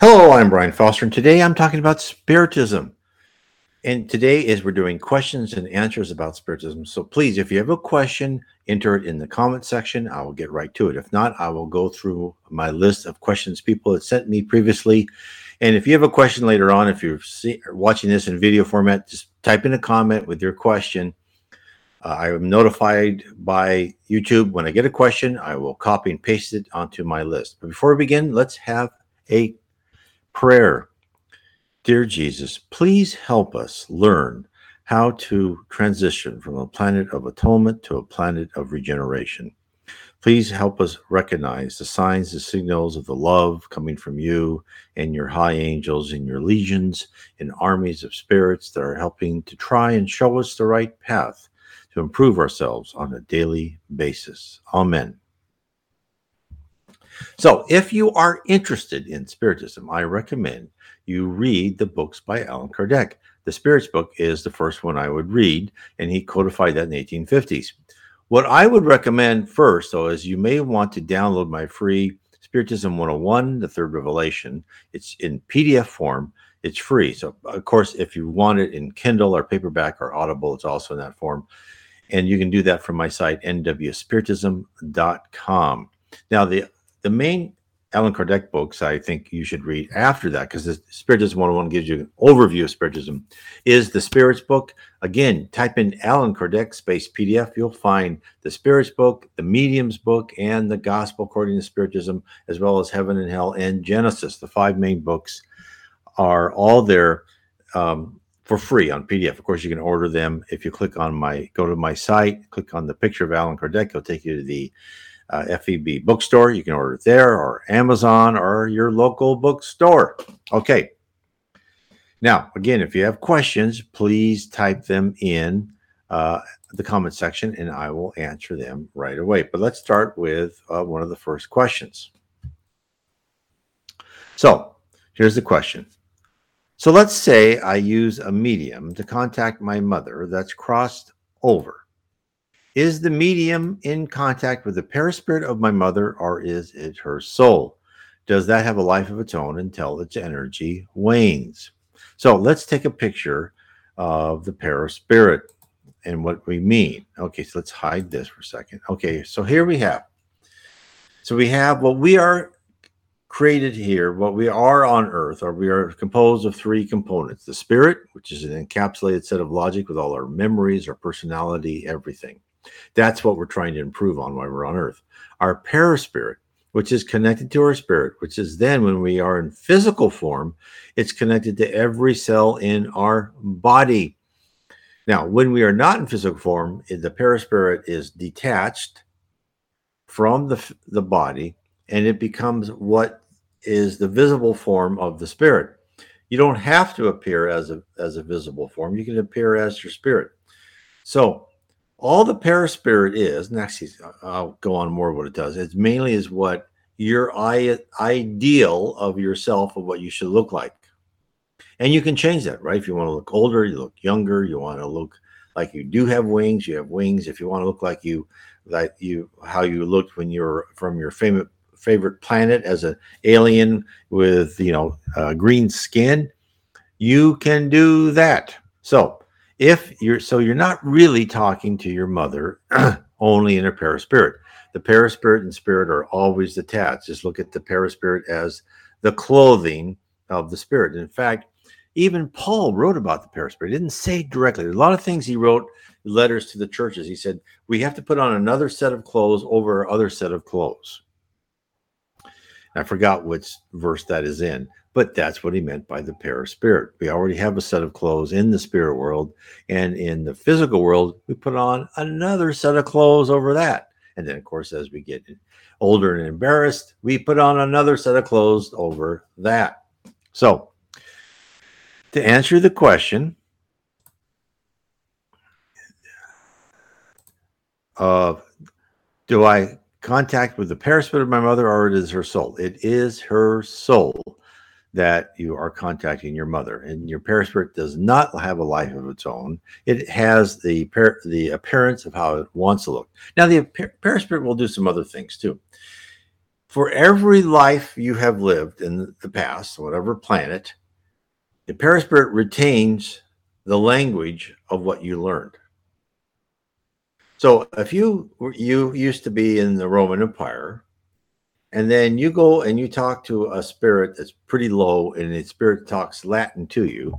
[0.00, 2.92] Hello, I'm Brian Foster, and today I'm talking about Spiritism.
[3.82, 6.86] And today is we're doing questions and answers about Spiritism.
[6.86, 10.06] So please, if you have a question, enter it in the comment section.
[10.06, 10.94] I will get right to it.
[10.94, 15.08] If not, I will go through my list of questions people had sent me previously.
[15.60, 18.62] And if you have a question later on, if you're see, watching this in video
[18.62, 21.12] format, just type in a comment with your question.
[22.04, 25.38] Uh, I am notified by YouTube when I get a question.
[25.38, 27.56] I will copy and paste it onto my list.
[27.60, 28.90] But before we begin, let's have
[29.28, 29.56] a
[30.38, 30.88] Prayer
[31.82, 34.46] Dear Jesus, please help us learn
[34.84, 39.50] how to transition from a planet of atonement to a planet of regeneration.
[40.20, 44.62] Please help us recognize the signs and signals of the love coming from you
[44.94, 47.08] and your high angels and your legions
[47.40, 51.48] and armies of spirits that are helping to try and show us the right path
[51.94, 54.60] to improve ourselves on a daily basis.
[54.72, 55.18] Amen.
[57.38, 60.68] So, if you are interested in Spiritism, I recommend
[61.06, 63.14] you read the books by Allan Kardec.
[63.44, 66.90] The Spirits book is the first one I would read, and he codified that in
[66.90, 67.72] the 1850s.
[68.28, 72.96] What I would recommend first, though, is you may want to download my free Spiritism
[72.96, 74.64] 101, the third revelation.
[74.92, 77.12] It's in PDF form, it's free.
[77.14, 80.94] So, of course, if you want it in Kindle or paperback or Audible, it's also
[80.94, 81.46] in that form.
[82.10, 85.90] And you can do that from my site, nwspiritism.com.
[86.30, 86.68] Now, the
[87.02, 87.54] the main
[87.94, 91.88] Allan Kardec books I think you should read after that because the Spiritism 101 gives
[91.88, 93.24] you an overview of Spiritism
[93.64, 94.74] is the Spirits book.
[95.00, 97.56] Again, type in Allan Kardec space PDF.
[97.56, 102.60] You'll find the Spirits book, the Mediums book, and the Gospel according to Spiritism, as
[102.60, 104.36] well as Heaven and Hell and Genesis.
[104.36, 105.40] The five main books
[106.18, 107.24] are all there
[107.74, 109.38] um, for free on PDF.
[109.38, 112.50] Of course, you can order them if you click on my go to my site,
[112.50, 113.86] click on the picture of Allan Kardec.
[113.86, 114.70] It'll take you to the
[115.30, 116.50] uh, FEB bookstore.
[116.50, 120.16] You can order it there or Amazon or your local bookstore.
[120.52, 120.90] Okay.
[122.20, 125.70] Now, again, if you have questions, please type them in
[126.10, 126.40] uh,
[126.72, 129.42] the comment section and I will answer them right away.
[129.42, 132.10] But let's start with uh, one of the first questions.
[134.36, 134.76] So
[135.14, 135.86] here's the question.
[136.76, 141.87] So let's say I use a medium to contact my mother that's crossed over.
[142.78, 147.18] Is the medium in contact with the perispirit of my mother, or is it her
[147.20, 147.76] soul?
[148.28, 151.72] Does that have a life of its own until its energy wanes?
[152.18, 153.52] So let's take a picture
[153.96, 155.50] of the perispirit
[156.04, 157.04] and what we mean.
[157.18, 158.80] Okay, so let's hide this for a second.
[158.88, 160.04] Okay, so here we have.
[161.24, 162.52] So we have what we are
[163.26, 167.54] created here, what we are on earth, or we are composed of three components the
[167.54, 172.38] spirit, which is an encapsulated set of logic with all our memories, our personality, everything.
[172.94, 175.02] That's what we're trying to improve on while we're on earth.
[175.40, 176.38] Our perispirit,
[176.72, 180.54] which is connected to our spirit, which is then when we are in physical form,
[180.96, 184.16] it's connected to every cell in our body.
[185.06, 189.02] Now, when we are not in physical form, the perispirit is detached
[190.06, 191.54] from the, the body
[191.88, 193.22] and it becomes what
[193.62, 195.76] is the visible form of the spirit.
[196.28, 198.96] You don't have to appear as a as a visible form.
[198.96, 200.32] You can appear as your spirit.
[201.04, 201.47] So
[201.98, 203.82] all the perispirit is, next
[204.22, 205.56] I'll go on more of what it does.
[205.56, 210.74] it's mainly is what your ideal of yourself of what you should look like.
[211.80, 212.76] And you can change that, right?
[212.76, 215.16] If you want to look older, you look younger, you want to look
[215.54, 217.26] like you do have wings, you have wings.
[217.26, 218.26] If you want to look like you
[218.66, 222.96] like you how you looked when you were from your favorite favorite planet as an
[223.24, 226.30] alien with you know uh, green skin,
[226.98, 228.56] you can do that.
[228.82, 229.20] So
[229.58, 232.60] if you're so you're not really talking to your mother
[233.20, 234.36] only in a perispirit.
[234.74, 237.06] The perispirit and spirit are always attached.
[237.06, 238.62] Just look at the perispirit as
[239.00, 239.96] the clothing
[240.30, 240.96] of the spirit.
[240.96, 241.46] In fact
[241.94, 243.72] even paul wrote about the perispirit.
[243.72, 244.66] He didn't say directly.
[244.66, 245.66] A lot of things he wrote
[246.04, 247.08] letters to the churches.
[247.08, 250.32] He said we have to put on another set of clothes over our other set
[250.32, 251.02] of clothes.
[252.76, 256.42] I forgot which verse that is in but that's what he meant by the pair
[256.42, 256.92] of spirit.
[256.98, 259.32] We already have a set of clothes in the spirit world,
[259.68, 263.90] and in the physical world, we put on another set of clothes over that.
[264.16, 265.22] And then, of course, as we get
[265.80, 269.84] older and embarrassed, we put on another set of clothes over that.
[270.32, 270.70] So,
[272.10, 273.36] to answer the question
[277.98, 278.44] of
[279.28, 282.56] do I contact with the perispirit of my mother or it is her soul?
[282.56, 284.34] It is her soul
[284.94, 286.82] that you are contacting your mother.
[286.82, 289.60] And your perispirit does not have a life of its own.
[289.86, 293.08] It has the per- the appearance of how it wants to look.
[293.36, 295.60] Now, the per- perispirit will do some other things too.
[296.68, 300.74] For every life you have lived in the past, whatever planet,
[301.66, 303.22] the perispirit retains
[303.64, 305.54] the language of what you learned.
[307.38, 310.82] So if you you used to be in the Roman Empire,
[311.72, 315.42] and then you go and you talk to a spirit that's pretty low, and the
[315.42, 317.18] spirit talks Latin to you,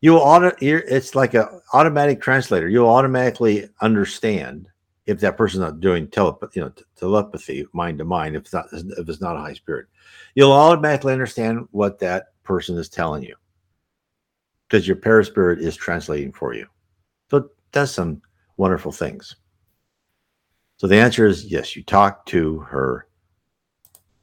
[0.00, 2.68] you auto it's like a automatic translator.
[2.68, 4.68] You'll automatically understand
[5.06, 8.36] if that person's not doing telepathy, you know, telepathy, mind to mind.
[8.36, 9.86] If it's not if it's not a high spirit,
[10.34, 13.34] you'll automatically understand what that person is telling you
[14.68, 16.66] because your perispirit is translating for you.
[17.30, 18.22] So it does some
[18.56, 19.36] wonderful things.
[20.76, 21.76] So the answer is yes.
[21.76, 23.06] You talk to her,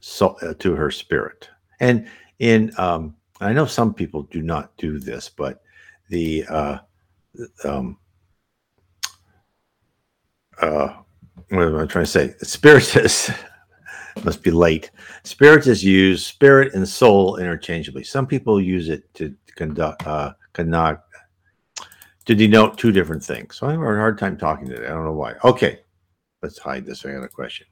[0.07, 1.49] so uh, to her spirit,
[1.81, 2.07] and
[2.39, 5.61] in um, I know some people do not do this, but
[6.09, 6.77] the uh,
[7.65, 7.97] um,
[10.61, 10.95] uh,
[11.49, 12.33] what am I trying to say?
[12.39, 13.29] Spiritus
[14.23, 14.91] must be late.
[15.23, 18.05] Spiritists use spirit and soul interchangeably.
[18.05, 21.03] Some people use it to conduct, uh, conduct
[22.25, 23.57] to denote two different things.
[23.57, 24.85] So I have a hard time talking today.
[24.85, 25.33] I don't know why.
[25.43, 25.79] Okay,
[26.41, 27.05] let's hide this.
[27.05, 27.67] I got a question.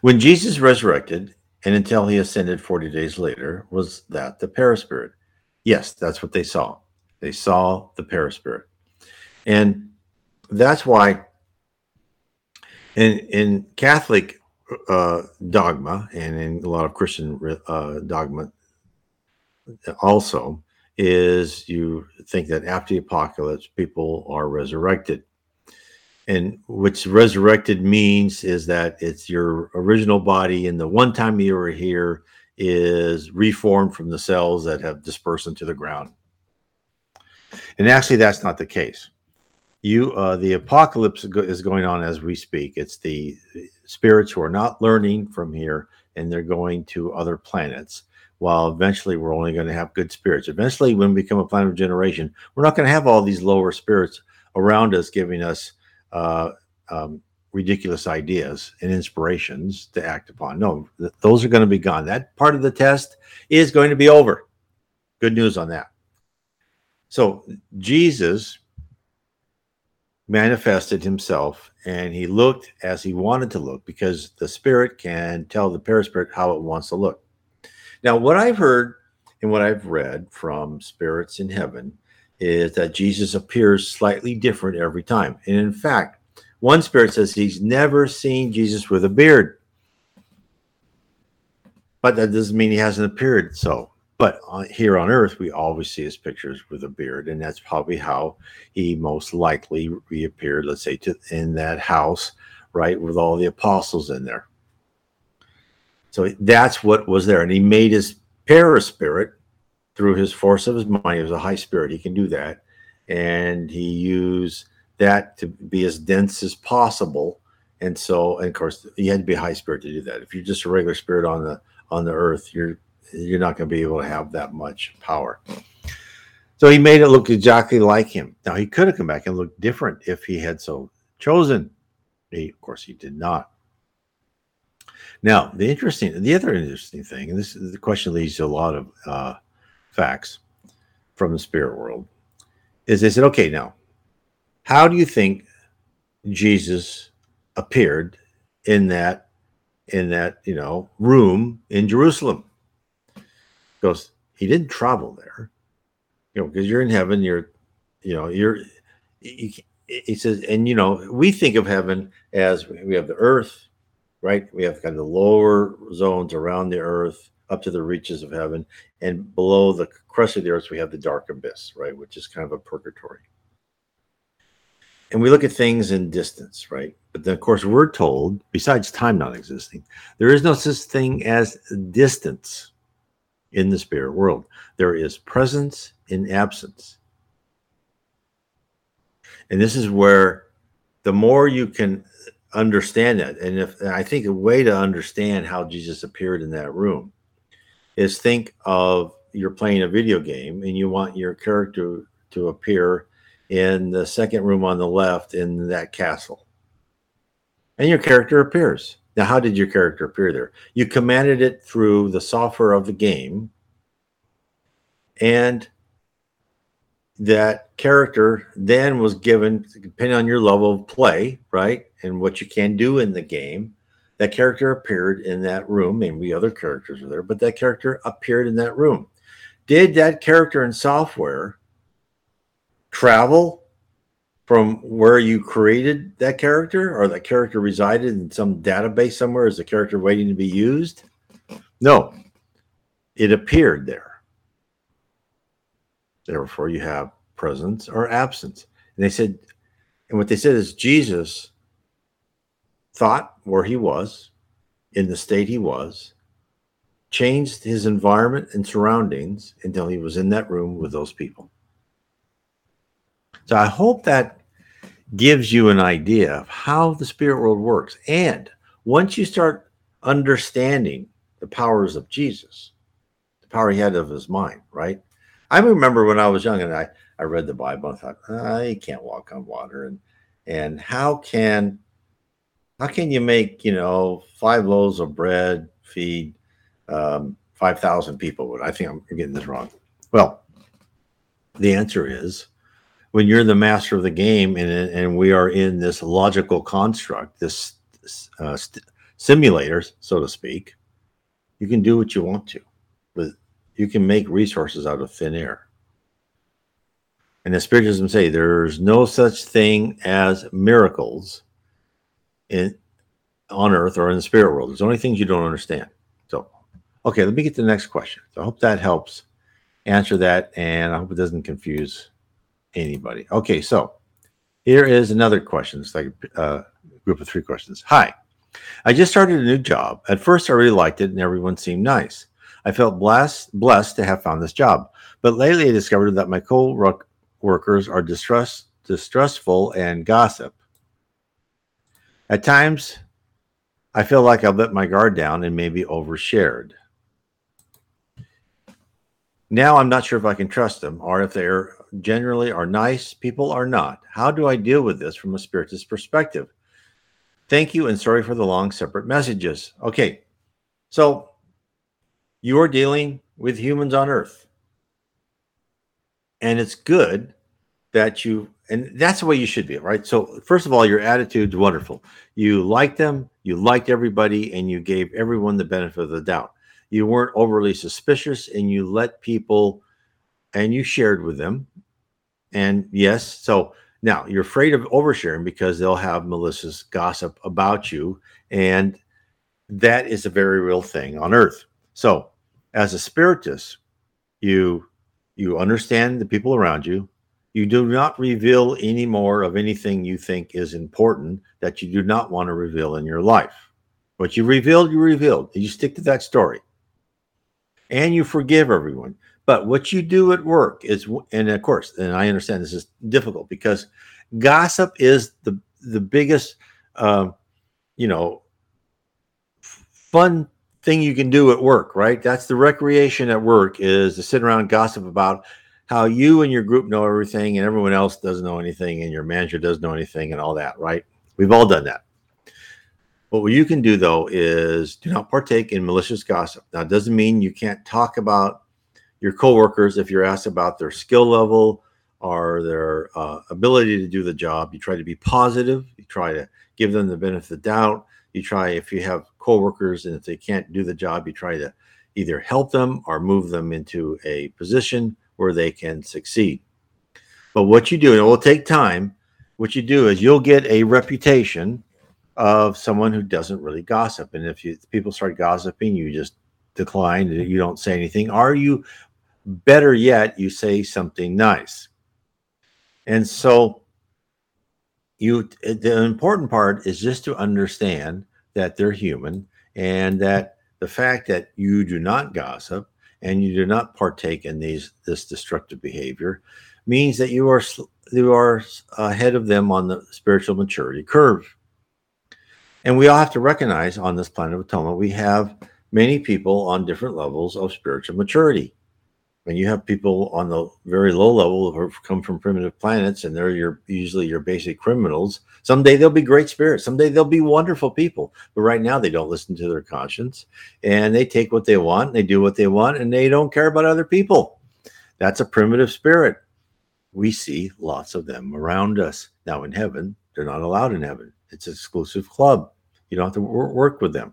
[0.00, 5.12] When Jesus resurrected and until he ascended 40 days later, was that the perispirit?
[5.64, 6.78] Yes, that's what they saw.
[7.20, 8.66] They saw the perispirit.
[9.46, 9.90] And
[10.50, 11.24] that's why
[12.96, 14.40] in, in Catholic
[14.88, 18.52] uh, dogma and in a lot of Christian uh, dogma
[20.00, 20.62] also
[20.98, 25.24] is you think that after the apocalypse, people are resurrected.
[26.28, 31.54] And what's resurrected means is that it's your original body, and the one time you
[31.54, 32.22] were here
[32.56, 36.12] is reformed from the cells that have dispersed into the ground.
[37.78, 39.10] And actually, that's not the case.
[39.82, 42.74] You uh, the apocalypse is going on as we speak.
[42.76, 43.36] It's the
[43.84, 48.04] spirits who are not learning from here and they're going to other planets
[48.38, 50.46] while eventually we're only going to have good spirits.
[50.46, 53.42] Eventually when we become a planet of generation we're not going to have all these
[53.42, 54.22] lower spirits
[54.54, 55.72] around us giving us
[56.12, 56.50] uh,
[56.90, 57.22] um,
[57.52, 60.58] ridiculous ideas and inspirations to act upon.
[60.58, 62.06] No th- those are going to be gone.
[62.06, 63.16] That part of the test
[63.50, 64.48] is going to be over.
[65.20, 65.88] Good news on that.
[67.08, 67.44] So
[67.78, 68.58] jesus
[70.28, 75.68] manifested himself and he looked as he wanted to look because the spirit can tell
[75.68, 77.22] the perispirit how it wants to look.
[78.02, 78.94] Now, what I've heard
[79.42, 81.98] and what I've read from spirits in heaven
[82.42, 85.38] is that Jesus appears slightly different every time.
[85.46, 86.18] And in fact,
[86.58, 89.58] one spirit says he's never seen Jesus with a beard.
[92.00, 93.92] But that doesn't mean he hasn't appeared so.
[94.18, 94.40] But
[94.70, 98.36] here on Earth, we always see his pictures with a beard, and that's probably how
[98.72, 100.64] he most likely reappeared.
[100.64, 102.32] Let's say to, in that house,
[102.72, 104.48] right, with all the apostles in there.
[106.10, 108.16] So that's what was there, and he made his
[108.46, 109.32] perispirit
[109.94, 111.16] through his force of his mind.
[111.16, 112.64] He was a high spirit; he can do that,
[113.08, 114.66] and he used
[114.98, 117.40] that to be as dense as possible.
[117.80, 120.22] And so, and of course, you had to be a high spirit to do that.
[120.22, 121.60] If you're just a regular spirit on the
[121.90, 122.78] on the earth, you're
[123.12, 125.40] you're not going to be able to have that much power.
[126.56, 128.36] So he made it look exactly like him.
[128.46, 131.70] Now he could have come back and looked different if he had so chosen.
[132.30, 133.50] He, of course, he did not.
[135.24, 138.74] Now the interesting, the other interesting thing, and this the question leads to a lot
[138.74, 139.34] of uh,
[139.92, 140.40] facts
[141.14, 142.06] from the spirit world,
[142.86, 143.74] is they said, okay, now,
[144.64, 145.44] how do you think
[146.28, 147.10] Jesus
[147.56, 148.16] appeared
[148.64, 149.28] in that
[149.88, 152.44] in that you know room in Jerusalem?
[153.82, 155.50] goes, he didn't travel there,
[156.34, 157.22] you know, because you're in heaven.
[157.22, 157.50] You're,
[158.02, 158.58] you know, you're.
[159.20, 163.66] He, he says, and you know, we think of heaven as we have the earth,
[164.22, 164.46] right?
[164.54, 168.32] We have kind of the lower zones around the earth up to the reaches of
[168.32, 168.64] heaven,
[169.00, 172.26] and below the crust of the earth, we have the dark abyss, right, which is
[172.26, 173.20] kind of a purgatory.
[175.10, 176.96] And we look at things in distance, right?
[177.12, 179.84] But then, of course, we're told, besides time not existing,
[180.16, 181.58] there is no such thing as
[181.90, 182.72] distance
[183.52, 184.46] in the spirit world.
[184.78, 186.98] There is presence in absence.
[189.50, 190.44] And this is where
[191.02, 192.04] the more you can
[192.54, 196.50] understand that, and if and I think a way to understand how Jesus appeared in
[196.50, 197.12] that room
[197.96, 203.06] is think of you're playing a video game and you want your character to appear
[203.48, 206.46] in the second room on the left in that castle.
[207.78, 208.98] And your character appears.
[209.16, 210.52] Now, how did your character appear there?
[210.74, 213.50] You commanded it through the software of the game,
[215.20, 215.68] and
[217.18, 222.46] that character then was given, depending on your level of play, right, and what you
[222.46, 223.74] can do in the game,
[224.18, 225.98] that character appeared in that room.
[225.98, 229.08] Maybe other characters were there, but that character appeared in that room.
[229.66, 231.58] Did that character in software
[232.90, 233.62] travel
[234.46, 239.58] from where you created that character or that character resided in some database somewhere as
[239.58, 241.04] a character waiting to be used?
[241.80, 242.14] No,
[243.14, 244.22] it appeared there.
[246.26, 248.66] Therefore, you have presence or absence.
[248.96, 249.38] And they said,
[250.08, 251.51] and what they said is Jesus
[253.02, 254.30] thought where he was,
[254.92, 256.14] in the state he was,
[257.10, 261.50] changed his environment and surroundings until he was in that room with those people.
[263.46, 264.40] So I hope that
[265.16, 267.98] gives you an idea of how the spirit world works.
[268.06, 268.48] And
[268.84, 269.72] once you start
[270.04, 271.08] understanding
[271.40, 272.70] the powers of Jesus,
[273.40, 275.02] the power he had of his mind, right?
[275.50, 276.86] I remember when I was young and I,
[277.18, 279.86] I read the Bible and thought, ah, I can't walk on water.
[279.86, 279.98] And
[280.46, 281.80] and how can
[282.82, 286.34] how can you make, you know, five loaves of bread feed
[286.88, 288.58] um, 5,000 people?
[288.60, 289.70] I think I'm getting this wrong.
[290.10, 290.42] Well,
[291.60, 292.48] the answer is
[293.12, 297.38] when you're the master of the game and, and we are in this logical construct,
[297.38, 297.74] this
[298.40, 298.84] uh, st-
[299.16, 300.74] simulators, so to speak,
[301.60, 302.60] you can do what you want to.
[303.14, 303.28] But
[303.76, 305.68] you can make resources out of thin air.
[307.44, 311.44] And the Spiritism say there's no such thing as miracles
[312.52, 312.78] in
[313.50, 314.70] on earth or in the spirit world.
[314.70, 315.88] There's only things you don't understand.
[316.28, 316.48] So,
[317.04, 318.22] okay, let me get to the next question.
[318.34, 319.24] So I hope that helps
[319.86, 322.10] answer that, and I hope it doesn't confuse
[322.74, 323.26] anybody.
[323.30, 323.94] Okay, so
[324.64, 325.80] here is another question.
[325.80, 326.64] It's like a uh,
[327.04, 327.82] group of three questions.
[327.86, 328.14] Hi,
[328.84, 330.02] I just started a new job.
[330.08, 332.26] At first, I really liked it, and everyone seemed nice.
[332.64, 334.90] I felt blessed blessed to have found this job,
[335.20, 340.54] but lately I discovered that my co-workers are distrust, distrustful and gossip.
[342.32, 342.98] At times,
[343.92, 346.70] I feel like I've let my guard down and maybe overshared.
[349.50, 353.12] Now I'm not sure if I can trust them or if they're generally are nice
[353.12, 354.00] people or not.
[354.10, 356.48] How do I deal with this from a spiritist perspective?
[357.50, 359.74] Thank you and sorry for the long separate messages.
[359.82, 360.22] Okay.
[360.88, 361.32] So
[362.40, 364.46] you are dealing with humans on earth.
[366.40, 367.34] And it's good
[367.92, 370.06] that you and that's the way you should be, right?
[370.06, 372.02] So first of all, your attitude's wonderful.
[372.36, 376.52] You liked them, you liked everybody, and you gave everyone the benefit of the doubt.
[376.88, 379.82] You weren't overly suspicious, and you let people
[380.54, 381.66] and you shared with them.
[382.54, 388.20] And yes, so now you're afraid of oversharing because they'll have malicious gossip about you,
[388.50, 388.98] and
[389.68, 391.64] that is a very real thing on earth.
[391.92, 392.30] So
[392.72, 393.78] as a spiritist,
[394.40, 394.86] you
[395.36, 397.08] you understand the people around you.
[397.54, 402.02] You do not reveal any more of anything you think is important that you do
[402.02, 403.54] not want to reveal in your life.
[404.16, 405.50] What you revealed, you revealed.
[405.54, 406.60] You stick to that story.
[407.90, 409.16] And you forgive everyone.
[409.44, 412.86] But what you do at work is, and of course, and I understand this is
[413.08, 413.88] difficult because
[414.38, 416.56] gossip is the the biggest,
[416.94, 417.30] uh,
[417.96, 418.42] you know,
[419.60, 420.48] fun
[420.82, 422.22] thing you can do at work, right?
[422.22, 425.44] That's the recreation at work is to sit around gossip about
[425.86, 429.22] how you and your group know everything and everyone else doesn't know anything and your
[429.22, 431.04] manager doesn't know anything and all that, right?
[431.36, 432.04] We've all done that.
[433.30, 436.64] But what you can do though is do not partake in malicious gossip.
[436.72, 438.62] Now, it doesn't mean you can't talk about
[439.20, 441.82] your coworkers if you're asked about their skill level
[442.20, 444.72] or their uh, ability to do the job.
[444.72, 445.86] You try to be positive.
[445.96, 448.06] You try to give them the benefit of the doubt.
[448.32, 451.56] You try, if you have coworkers and if they can't do the job, you try
[451.56, 451.72] to
[452.14, 456.60] either help them or move them into a position where they can succeed.
[457.54, 459.14] But what you do, it will take time,
[459.56, 461.82] what you do is you'll get a reputation
[462.36, 464.34] of someone who doesn't really gossip.
[464.34, 466.34] And if you, people start gossiping, you just
[466.74, 468.30] decline, you don't say anything.
[468.30, 468.84] Are you
[469.44, 471.88] better yet, you say something nice.
[473.06, 473.82] And so
[475.18, 478.24] you the important part is just to understand
[478.54, 479.46] that they're human
[479.76, 482.90] and that the fact that you do not gossip
[483.22, 486.42] and you do not partake in these this destructive behavior
[486.86, 487.62] means that you are
[488.12, 488.62] you are
[488.98, 491.56] ahead of them on the spiritual maturity curve.
[492.84, 495.56] And we all have to recognize on this planet of atonement we have
[495.92, 498.74] many people on different levels of spiritual maturity
[499.44, 503.34] when you have people on the very low level who come from primitive planets and
[503.34, 507.90] they're your usually your basic criminals someday they'll be great spirits someday they'll be wonderful
[507.90, 510.46] people but right now they don't listen to their conscience
[510.82, 513.66] and they take what they want they do what they want and they don't care
[513.66, 514.60] about other people
[515.18, 516.36] that's a primitive spirit
[517.12, 519.28] we see lots of them around us.
[519.46, 521.32] Now, in heaven, they're not allowed in heaven.
[521.50, 522.72] It's an exclusive club.
[523.10, 524.32] You don't have to work with them.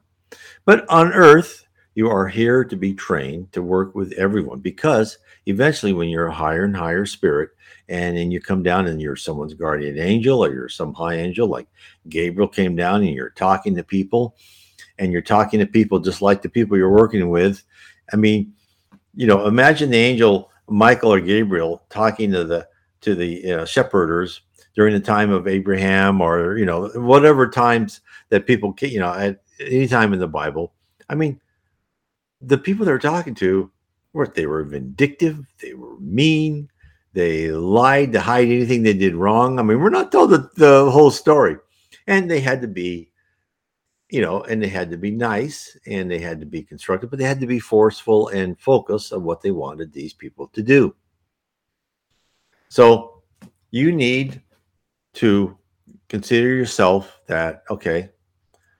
[0.66, 1.66] But on earth,
[2.00, 6.34] you are here to be trained to work with everyone because eventually, when you're a
[6.34, 7.50] higher and higher spirit,
[7.90, 11.50] and then you come down and you're someone's guardian angel or you're some high angel,
[11.50, 11.68] like
[12.08, 14.38] Gabriel came down and you're talking to people,
[14.98, 17.64] and you're talking to people just like the people you're working with.
[18.14, 18.54] I mean,
[19.14, 22.66] you know, imagine the angel Michael or Gabriel talking to the
[23.02, 24.40] to the know, shepherders
[24.74, 29.14] during the time of Abraham or you know whatever times that people can, you know
[29.14, 30.72] at any time in the Bible.
[31.10, 31.42] I mean,
[32.42, 33.72] the people they're talking to
[34.14, 36.70] were they were vindictive, they were mean,
[37.14, 39.60] they lied to hide anything they did wrong.
[39.60, 41.58] I mean, we're not told the, the whole story,
[42.08, 43.10] and they had to be
[44.10, 47.20] you know, and they had to be nice and they had to be constructive, but
[47.20, 50.96] they had to be forceful and focus on what they wanted these people to do.
[52.70, 53.22] So
[53.72, 54.42] you need
[55.14, 55.56] to
[56.08, 58.10] consider yourself that, okay,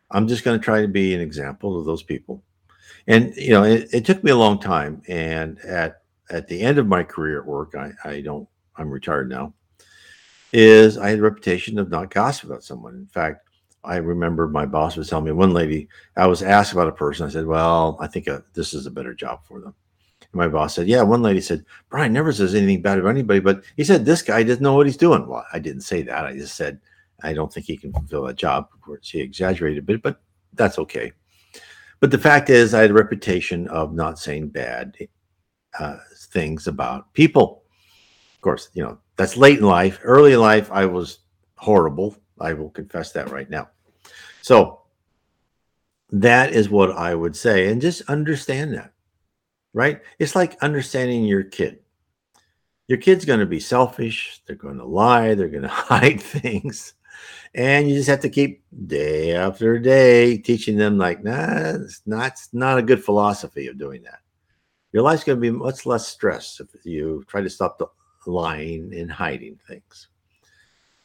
[0.10, 2.44] I'm just going to try to be an example of those people.
[3.10, 5.02] And, you know, it, it, took me a long time.
[5.08, 9.30] And at, at the end of my career at work, I, I don't, I'm retired
[9.30, 9.54] now,
[10.54, 12.94] is I had a reputation of not gossip about someone.
[12.94, 13.50] In fact,
[13.84, 17.26] I remember my boss was telling me one lady, I was asked about a person.
[17.26, 19.74] I said, Well, I think uh, this is a better job for them.
[20.22, 23.40] And my boss said, Yeah, one lady said, Brian never says anything bad about anybody,
[23.40, 25.28] but he said, This guy doesn't know what he's doing.
[25.28, 26.26] Well, I didn't say that.
[26.26, 26.80] I just said,
[27.24, 28.70] I don't think he can fulfill that job.
[28.72, 30.22] Of course, she exaggerated a bit, but
[30.54, 31.14] that's okay.
[32.00, 34.96] But the fact is, I had a reputation of not saying bad
[35.78, 35.98] uh,
[36.32, 37.64] things about people.
[38.36, 40.00] Of course, you know, that's late in life.
[40.04, 41.20] Early in life, I was
[41.56, 43.70] horrible I will confess that right now.
[44.42, 44.82] So
[46.12, 47.68] that is what I would say.
[47.68, 48.94] And just understand that,
[49.74, 50.02] right?
[50.18, 51.80] It's like understanding your kid.
[52.88, 54.42] Your kid's going to be selfish.
[54.48, 55.36] They're going to lie.
[55.36, 56.94] They're going to hide things.
[57.56, 62.34] And you just have to keep day after day teaching them, like, nah, it's not,
[62.34, 64.20] it's not a good philosophy of doing that.
[64.92, 67.88] Your life's going to be much less stress if you try to stop the
[68.26, 70.08] lying and hiding things.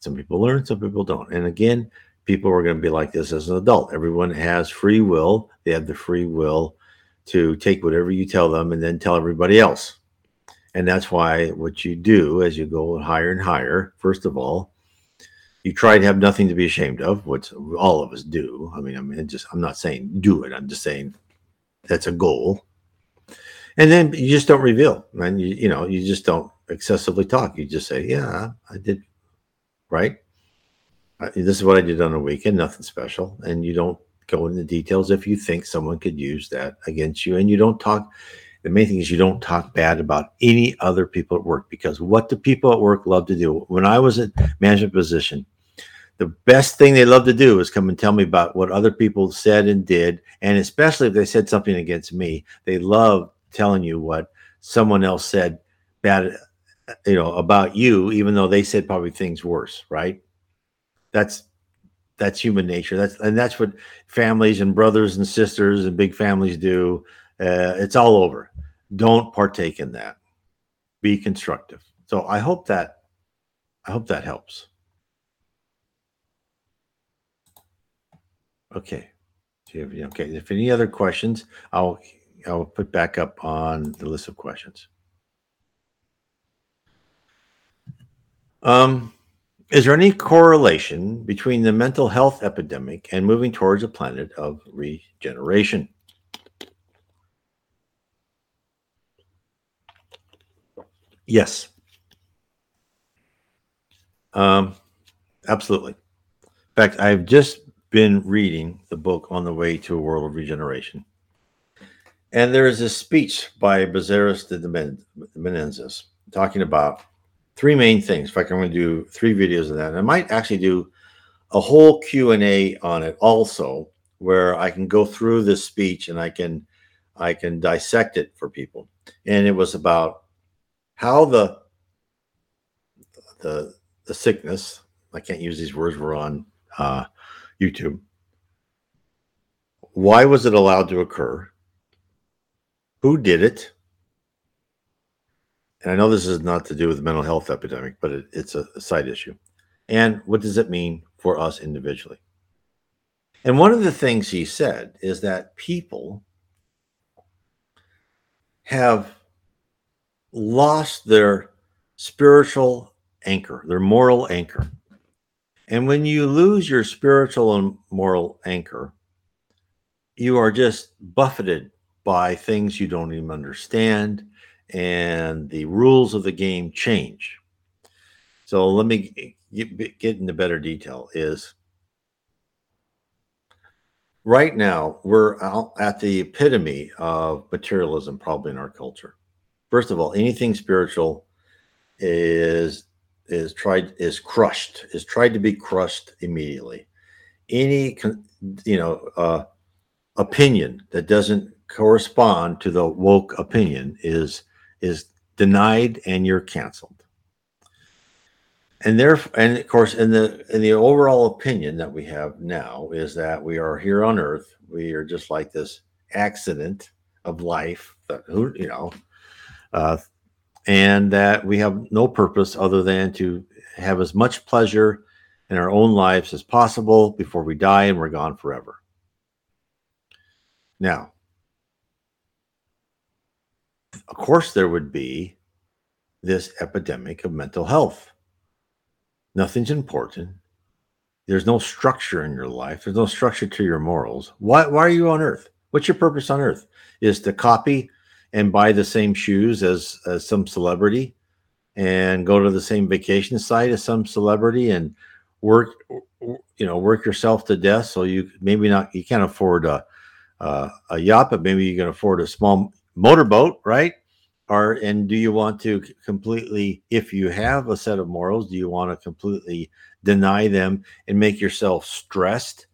[0.00, 1.32] Some people learn, some people don't.
[1.32, 1.90] And again,
[2.24, 3.94] people are going to be like this as an adult.
[3.94, 5.50] Everyone has free will.
[5.64, 6.76] They have the free will
[7.26, 9.96] to take whatever you tell them and then tell everybody else.
[10.74, 14.73] And that's why what you do as you go higher and higher, first of all,
[15.64, 18.72] you try to have nothing to be ashamed of, which all of us do.
[18.76, 20.52] I mean, I mean, just I'm not saying do it.
[20.52, 21.14] I'm just saying
[21.88, 22.64] that's a goal.
[23.76, 27.58] And then you just don't reveal, and you you know you just don't excessively talk.
[27.58, 29.02] You just say, "Yeah, I did
[29.90, 30.16] right?
[31.34, 33.38] This is what I did on a weekend, nothing special.
[33.42, 37.36] And you don't go into details if you think someone could use that against you.
[37.36, 38.10] And you don't talk,
[38.62, 42.00] the main thing is you don't talk bad about any other people at work because
[42.00, 43.60] what do people at work love to do?
[43.68, 45.46] When I was in management position,
[46.18, 48.92] the best thing they love to do is come and tell me about what other
[48.92, 50.20] people said and did.
[50.42, 55.24] And especially if they said something against me, they love telling you what someone else
[55.24, 55.58] said
[56.02, 56.36] bad
[57.06, 60.22] you know about you even though they said probably things worse right?
[61.12, 61.44] That's
[62.16, 62.96] that's human nature.
[62.96, 63.72] That's and that's what
[64.06, 67.04] families and brothers and sisters and big families do.
[67.40, 68.52] Uh, it's all over.
[68.94, 70.18] Don't partake in that.
[71.02, 71.82] Be constructive.
[72.06, 72.98] So i hope that
[73.86, 74.68] i hope that helps
[78.74, 79.10] okay
[79.76, 81.98] okay if any other questions i'll
[82.46, 84.88] i'll put back up on the list of questions
[88.64, 89.12] Um,
[89.70, 94.60] is there any correlation between the mental health epidemic and moving towards a planet of
[94.72, 95.88] regeneration?
[101.26, 101.68] Yes.
[104.32, 104.74] Um,
[105.46, 105.92] absolutely.
[105.92, 107.63] In fact, I've just
[107.94, 111.04] been reading the book On the Way to a World of Regeneration.
[112.32, 114.98] And there is a speech by Bezerra de
[115.38, 116.02] Menezes
[116.32, 117.02] talking about
[117.54, 118.30] three main things.
[118.30, 119.90] In fact, I'm going to do three videos of that.
[119.90, 120.90] And I might actually do
[121.52, 126.30] a whole Q&A on it also where I can go through this speech and I
[126.30, 126.66] can
[127.14, 128.88] I can dissect it for people.
[129.24, 130.24] And it was about
[130.96, 131.60] how the
[133.38, 133.72] the
[134.06, 134.80] the sickness,
[135.12, 136.44] I can't use these words, we're on
[136.76, 137.04] uh,
[137.60, 138.00] YouTube.
[139.92, 141.50] Why was it allowed to occur?
[143.02, 143.74] Who did it?
[145.84, 148.26] and I know this is not to do with the mental health epidemic, but it,
[148.32, 149.34] it's a, a side issue.
[149.88, 152.18] And what does it mean for us individually?
[153.44, 156.24] And one of the things he said is that people
[158.62, 159.14] have
[160.32, 161.50] lost their
[161.96, 162.94] spiritual
[163.26, 164.70] anchor, their moral anchor.
[165.68, 168.92] And when you lose your spiritual and moral anchor,
[170.16, 171.70] you are just buffeted
[172.04, 174.26] by things you don't even understand,
[174.70, 177.38] and the rules of the game change.
[178.44, 181.08] So let me get, get into better detail.
[181.14, 181.54] Is
[184.24, 185.42] right now we're
[185.80, 189.14] at the epitome of materialism, probably in our culture.
[189.70, 191.24] First of all, anything spiritual
[191.98, 192.84] is
[193.28, 196.86] is tried is crushed is tried to be crushed immediately.
[197.48, 197.98] Any
[198.64, 199.44] you know uh,
[200.16, 204.44] opinion that doesn't correspond to the woke opinion is
[204.80, 205.06] is
[205.36, 207.02] denied and you're canceled.
[208.82, 212.90] And there and of course in the in the overall opinion that we have now
[212.90, 214.54] is that we are here on earth.
[214.68, 215.80] We are just like this
[216.12, 216.90] accident
[217.24, 218.92] of life that who you know
[219.72, 219.96] uh,
[220.66, 223.44] and that we have no purpose other than to
[223.76, 225.04] have as much pleasure
[225.50, 228.76] in our own lives as possible before we die and we're gone forever.
[230.80, 231.12] Now,
[234.08, 235.36] of course, there would be
[236.22, 238.10] this epidemic of mental health.
[239.34, 240.30] Nothing's important.
[241.26, 242.84] There's no structure in your life.
[242.84, 244.32] There's no structure to your morals.
[244.38, 245.48] Why, why are you on earth?
[245.70, 246.66] What's your purpose on earth?
[247.00, 247.90] Is to copy
[248.34, 251.14] and buy the same shoes as, as some celebrity
[251.76, 254.94] and go to the same vacation site as some celebrity and
[255.40, 255.70] work
[256.20, 257.86] you know work yourself to death.
[257.86, 259.86] So you maybe not you can't afford a
[260.40, 263.94] a yacht but maybe you can afford a small motorboat right?
[264.48, 268.56] Or and do you want to completely if you have a set of morals do
[268.56, 269.70] you want to completely
[270.02, 272.66] deny them and make yourself stressed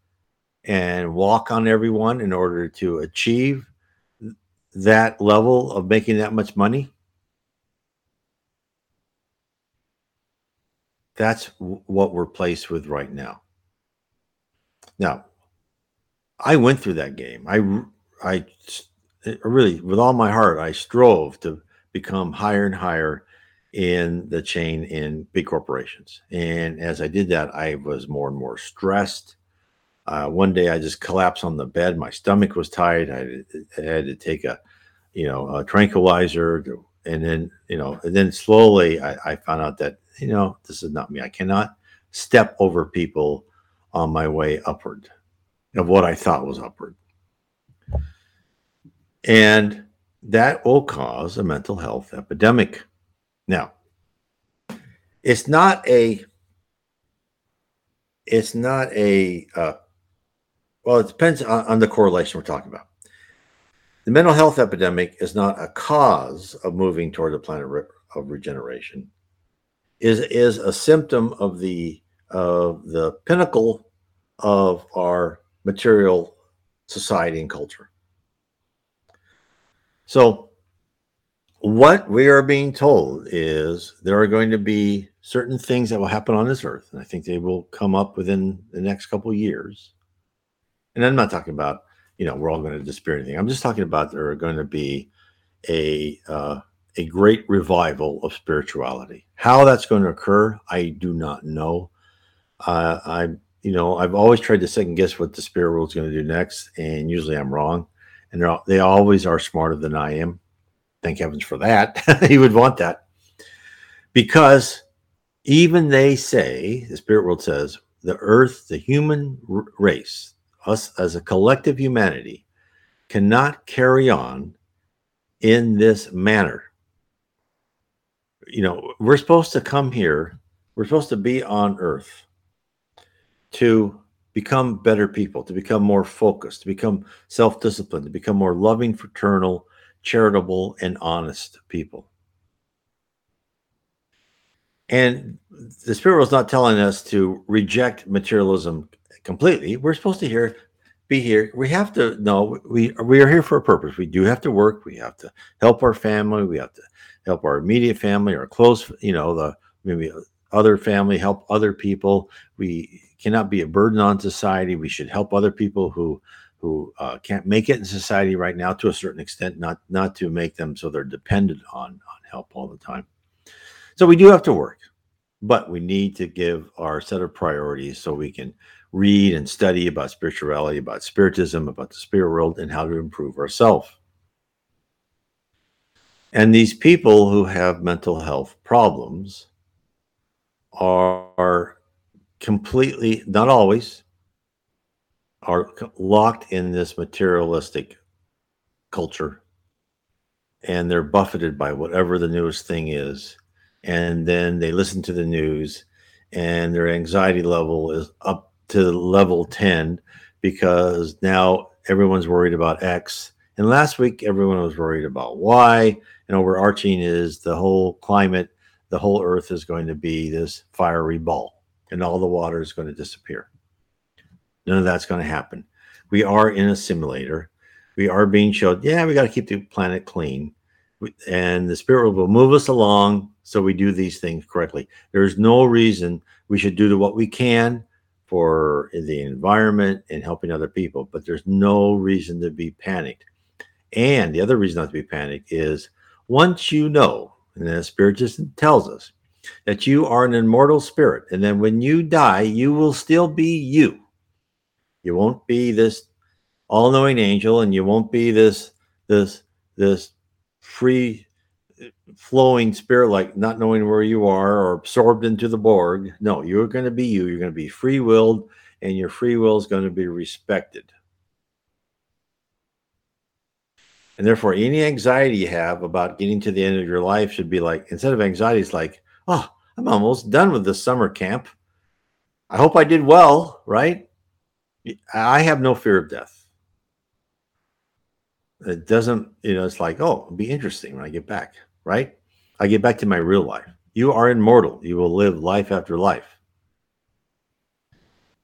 [0.65, 3.70] and walk on everyone in order to achieve
[4.75, 6.93] that level of making that much money,
[11.17, 13.43] that's what we're placed with right now.
[14.99, 15.27] Now,
[16.39, 17.47] I went through that game.
[17.47, 17.61] I,
[18.27, 18.47] I
[19.45, 21.61] really, with all my heart, I strove to
[21.93, 23.25] become higher and higher
[23.73, 26.23] in the chain in big corporations.
[26.31, 29.37] And as I did that, I was more and more stressed.
[30.07, 31.99] Uh, one day I just collapsed on the bed.
[31.99, 33.11] My stomach was tight.
[33.11, 33.43] I,
[33.79, 34.59] I had to take a,
[35.13, 36.63] you know, a tranquilizer.
[36.63, 40.59] To, and then, you know, and then slowly I, I found out that, you know,
[40.67, 41.21] this is not me.
[41.21, 41.77] I cannot
[42.11, 43.45] step over people
[43.93, 45.09] on my way upward
[45.77, 46.97] of what I thought was upward.
[49.25, 49.85] And
[50.23, 52.85] that will cause a mental health epidemic.
[53.49, 53.73] Now,
[55.23, 56.25] it's not a
[58.27, 59.73] it's not a uh,
[60.85, 62.87] well, it depends on, on the correlation we're talking about.
[64.05, 67.83] The mental health epidemic is not a cause of moving toward a planet re-
[68.15, 69.11] of regeneration.
[70.01, 73.87] Is is a symptom of the of the pinnacle
[74.39, 76.35] of our material
[76.87, 77.91] society and culture.
[80.07, 80.51] So,
[81.61, 86.07] what we are being told is there are going to be certain things that will
[86.07, 89.31] happen on this earth, and I think they will come up within the next couple
[89.31, 89.93] of years
[90.95, 91.85] and I'm not talking about
[92.19, 93.37] you know we're all going to disappear anything.
[93.37, 95.11] I'm just talking about there are going to be
[95.69, 96.61] a uh,
[96.97, 99.27] a great revival of spirituality.
[99.35, 101.91] How that's going to occur, I do not know.
[102.67, 103.29] Uh, I
[103.63, 106.17] you know I've always tried to second guess what the spirit world is going to
[106.17, 107.87] do next, and usually I'm wrong.
[108.33, 110.39] And all, they always are smarter than I am.
[111.03, 111.99] Thank heavens for that.
[112.29, 113.07] he would want that
[114.13, 114.83] because
[115.45, 119.39] even they say the spirit world says the earth, the human
[119.79, 120.35] race,
[120.67, 122.47] us as a collective humanity
[123.09, 124.55] cannot carry on
[125.41, 126.65] in this manner.
[128.47, 130.39] You know, we're supposed to come here,
[130.75, 132.27] we're supposed to be on earth
[133.53, 134.01] to
[134.33, 138.95] become better people, to become more focused, to become self disciplined, to become more loving,
[138.95, 139.67] fraternal,
[140.03, 142.10] charitable, and honest people.
[144.91, 145.39] And
[145.87, 148.89] the Spirit was not telling us to reject materialism
[149.23, 149.77] completely.
[149.77, 150.57] We're supposed to hear,
[151.07, 151.53] be here.
[151.55, 153.97] We have to know we we are here for a purpose.
[153.97, 154.85] We do have to work.
[154.85, 156.45] We have to help our family.
[156.45, 156.83] We have to
[157.25, 160.11] help our immediate family, our close, you know, the maybe
[160.53, 162.31] other family, help other people.
[162.57, 164.77] We cannot be a burden on society.
[164.77, 166.21] We should help other people who
[166.59, 170.15] who uh, can't make it in society right now to a certain extent, not not
[170.17, 173.07] to make them so they're dependent on on help all the time.
[174.01, 174.79] So we do have to work,
[175.43, 178.55] but we need to give our set of priorities so we can
[178.93, 183.37] read and study about spirituality, about spiritism, about the spirit world, and how to improve
[183.37, 183.91] ourselves.
[186.33, 189.49] And these people who have mental health problems
[190.73, 191.77] are
[192.39, 194.03] completely, not always,
[195.43, 197.99] are locked in this materialistic
[198.91, 199.43] culture
[200.63, 203.37] and they're buffeted by whatever the newest thing is.
[203.83, 205.85] And then they listen to the news
[206.33, 210.01] and their anxiety level is up to level 10
[210.41, 213.33] because now everyone's worried about X.
[213.57, 215.97] And last week, everyone was worried about Y.
[216.29, 218.51] And overarching is the whole climate,
[218.89, 222.73] the whole earth is going to be this fiery ball and all the water is
[222.73, 223.51] going to disappear.
[224.67, 225.65] None of that's going to happen.
[226.11, 227.51] We are in a simulator.
[227.97, 230.55] We are being showed, yeah, we got to keep the planet clean.
[231.29, 234.89] And the spirit will move us along so we do these things correctly.
[235.13, 237.85] There's no reason we should do what we can
[238.27, 243.25] for the environment and helping other people, but there's no reason to be panicked.
[243.95, 245.91] And the other reason not to be panicked is
[246.29, 249.11] once you know, and the spirit just tells us
[249.65, 253.57] that you are an immortal spirit, and then when you die, you will still be
[253.57, 253.99] you.
[255.03, 256.05] You won't be this
[256.69, 258.73] all-knowing angel, and you won't be this
[259.09, 259.43] this
[259.77, 260.11] this
[260.61, 261.27] free
[262.17, 266.13] flowing spirit like not knowing where you are or absorbed into the borg.
[266.21, 267.27] No you're going to be you.
[267.27, 268.49] You're going to be free willed
[268.83, 270.93] and your free will is going to be respected.
[274.19, 277.49] And therefore any anxiety you have about getting to the end of your life should
[277.49, 281.49] be like instead of anxiety it's like oh i'm almost done with this summer camp.
[282.51, 284.09] I hope i did well right?
[285.15, 286.40] I have no fear of death
[288.67, 292.17] it doesn't you know it's like oh it'll be interesting when i get back right?
[292.59, 293.69] I get back to my real life.
[293.95, 294.81] You are immortal.
[294.83, 296.39] You will live life after life.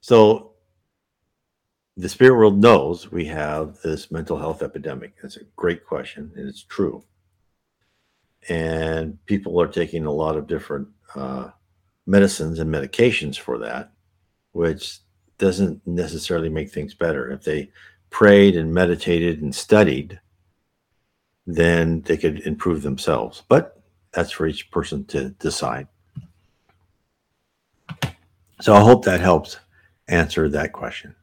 [0.01, 0.53] So
[1.97, 5.15] the spirit world knows we have this mental health epidemic.
[5.21, 7.05] That's a great question, and it's true.
[8.49, 11.51] And people are taking a lot of different uh,
[12.07, 13.93] medicines and medications for that,
[14.53, 14.99] which
[15.39, 17.31] doesn't necessarily make things better.
[17.31, 17.71] If they
[18.11, 20.21] prayed and meditated and studied,
[21.47, 23.43] then they could improve themselves.
[23.49, 23.81] But
[24.13, 25.89] that's for each person to decide.
[28.61, 29.59] So I hope that helps
[30.09, 31.15] answer that question.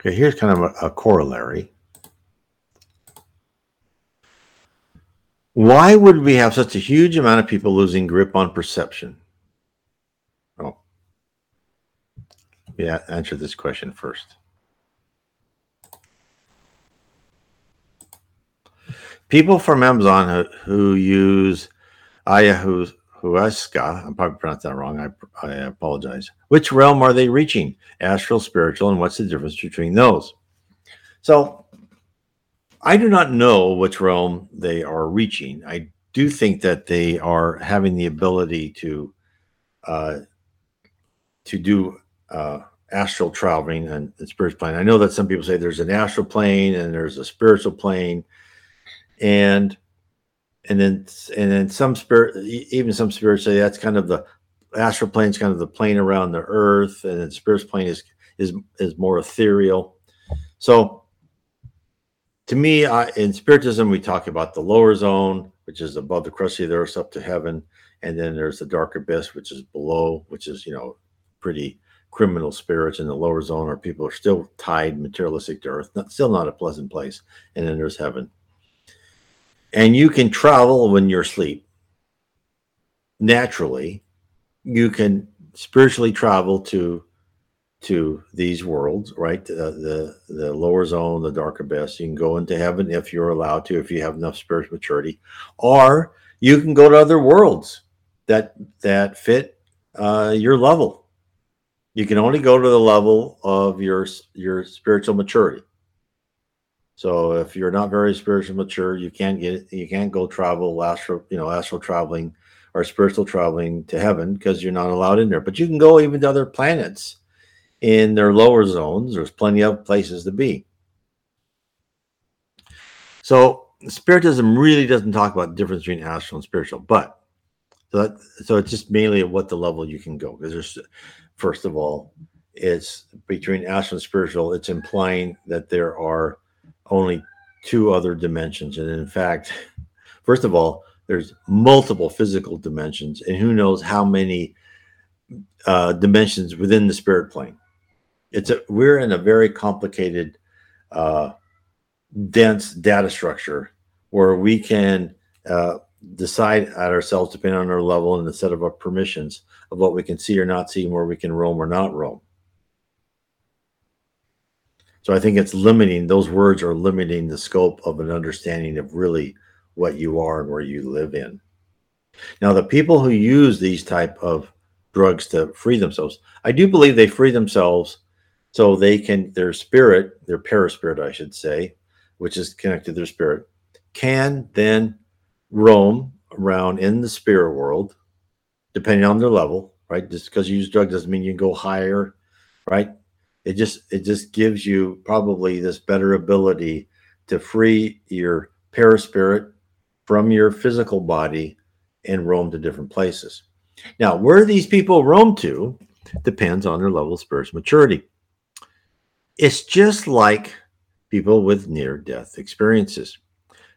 [0.00, 1.72] Okay, here's kind of a, a corollary.
[5.54, 9.16] Why would we have such a huge amount of people losing grip on perception?
[10.58, 10.76] Oh,
[12.78, 14.36] yeah, answer this question first.
[19.28, 21.68] people from Amazon who, who use
[22.26, 25.00] ayahuasca, I'm probably pronouncing that wrong.
[25.00, 26.30] I, I apologize.
[26.48, 27.76] Which realm are they reaching?
[28.00, 30.32] Astral, spiritual, and what's the difference between those?
[31.22, 31.66] So
[32.82, 35.62] I do not know which realm they are reaching.
[35.66, 39.12] I do think that they are having the ability to
[39.84, 40.18] uh,
[41.44, 42.60] to do uh,
[42.92, 44.74] astral traveling and, and spiritual plane.
[44.74, 48.24] I know that some people say there's an astral plane and there's a spiritual plane.
[49.20, 49.76] And
[50.68, 54.24] and then and then some spirit even some spirits say that's kind of the
[54.76, 58.02] astral plane is kind of the plane around the earth and the spirit plane is
[58.38, 59.96] is is more ethereal.
[60.58, 61.04] So
[62.46, 66.30] to me I, in spiritism we talk about the lower zone which is above the
[66.30, 67.62] crust of the earth up to heaven.
[68.02, 70.98] And then there's the dark abyss which is below which is you know
[71.40, 71.80] pretty
[72.16, 76.10] criminal spirits in the lower zone or people are still tied materialistic to earth not,
[76.10, 77.20] still not a pleasant place
[77.54, 78.30] and then there's heaven.
[79.74, 81.68] And you can travel when you're asleep.
[83.20, 84.02] Naturally
[84.64, 87.04] you can spiritually travel to
[87.82, 89.44] to these worlds right?
[89.44, 92.00] The, the the lower zone the dark abyss.
[92.00, 95.20] You can go into heaven if you're allowed to if you have enough spiritual maturity.
[95.58, 97.82] Or you can go to other worlds
[98.24, 99.60] that that fit
[99.96, 101.05] uh, your level
[101.96, 105.62] you can only go to the level of your your spiritual maturity
[106.96, 111.22] so if you're not very spiritually mature, you can't get you can't go travel astral,
[111.28, 112.34] you know, astral traveling
[112.72, 115.42] or spiritual traveling to heaven because you're not allowed in there.
[115.42, 117.16] But you can go even to other planets
[117.82, 119.14] in their lower zones.
[119.14, 120.64] There's plenty of places to be.
[123.20, 127.20] So spiritism really doesn't talk about the difference between astral and spiritual, but
[127.92, 130.78] so that, so it's just mainly at what the level you can go because there's
[131.36, 132.12] first of all,
[132.54, 134.52] it's between astral and spiritual.
[134.52, 136.38] It's implying that there are
[136.90, 137.22] only
[137.62, 138.78] two other dimensions.
[138.78, 139.52] And in fact,
[140.22, 144.54] first of all, there's multiple physical dimensions, and who knows how many
[145.66, 147.56] uh, dimensions within the spirit plane.
[148.32, 150.36] It's a we're in a very complicated,
[150.90, 151.32] uh,
[152.30, 153.72] dense data structure
[154.10, 155.14] where we can
[155.48, 155.78] uh,
[156.14, 159.42] decide at ourselves, depending on our level and the set of our permissions
[159.72, 161.92] of what we can see or not see, and where we can roam or not
[161.94, 162.20] roam.
[165.02, 168.94] So I think it's limiting, those words are limiting the scope of an understanding of
[168.94, 169.36] really
[169.74, 171.40] what you are and where you live in.
[172.40, 174.52] Now, the people who use these type of
[174.92, 177.98] drugs to free themselves, I do believe they free themselves
[178.52, 181.76] so they can, their spirit, their perispirit, I should say,
[182.18, 183.46] which is connected to their spirit,
[183.92, 184.98] can then
[185.50, 187.96] roam around in the spirit world,
[188.74, 190.08] depending on their level, right?
[190.10, 192.14] Just because you use drug doesn't mean you can go higher,
[192.68, 192.90] right?
[193.46, 196.88] it just it just gives you probably this better ability
[197.28, 199.52] to free your perispirit
[200.04, 201.56] from your physical body
[202.04, 203.44] and roam to different places.
[204.00, 205.78] Now, where these people roam to
[206.24, 208.02] depends on their level of spiritual maturity.
[209.38, 210.54] It's just like
[211.08, 213.16] people with near death experiences.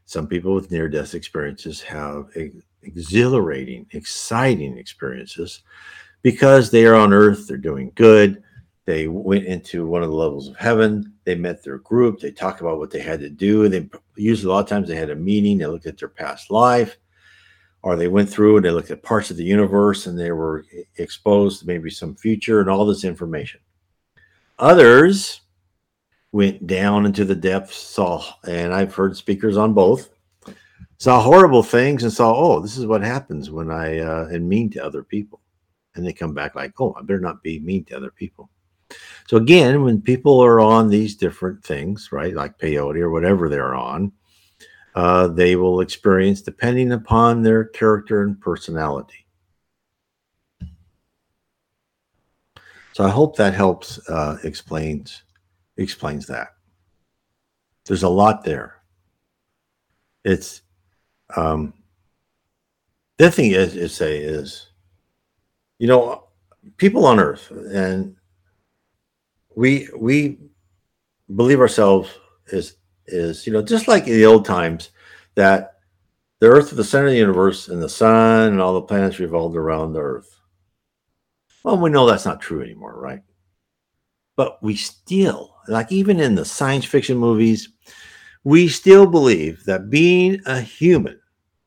[0.09, 2.35] Some people with near death experiences have
[2.81, 5.61] exhilarating, exciting experiences
[6.23, 8.41] because they are on earth, they're doing good,
[8.87, 11.13] they went into one of the levels of heaven.
[11.25, 12.19] They met their group.
[12.19, 13.69] They talk about what they had to do.
[13.69, 15.59] They usually a lot of times they had a meeting.
[15.59, 16.97] They looked at their past life,
[17.83, 20.65] or they went through and they looked at parts of the universe and they were
[20.97, 23.59] exposed to maybe some future and all this information.
[24.57, 25.41] Others
[26.31, 30.09] went down into the depths, saw, and I've heard speakers on both,
[30.97, 34.69] saw horrible things and saw, oh, this is what happens when I uh, am mean
[34.71, 35.41] to other people.
[35.95, 38.49] And they come back like, oh, I better not be mean to other people.
[39.27, 43.75] So again, when people are on these different things, right, like peyote or whatever they're
[43.75, 44.11] on,
[44.95, 49.25] uh, they will experience depending upon their character and personality.
[52.93, 55.23] So I hope that helps uh, explains
[55.83, 56.49] explains that.
[57.85, 58.75] There's a lot there.
[60.23, 60.61] It's
[61.35, 61.73] um,
[63.17, 64.69] the thing is, is say is,
[65.79, 66.27] you know,
[66.77, 68.15] people on Earth, and
[69.55, 70.37] we we
[71.35, 72.09] believe ourselves
[72.47, 74.91] is is you know just like in the old times
[75.35, 75.73] that
[76.39, 79.19] the earth is the center of the universe and the sun and all the planets
[79.19, 80.39] revolved around the earth
[81.63, 83.21] well we know that's not true anymore right
[84.35, 87.69] but we still like even in the science fiction movies
[88.43, 91.19] we still believe that being a human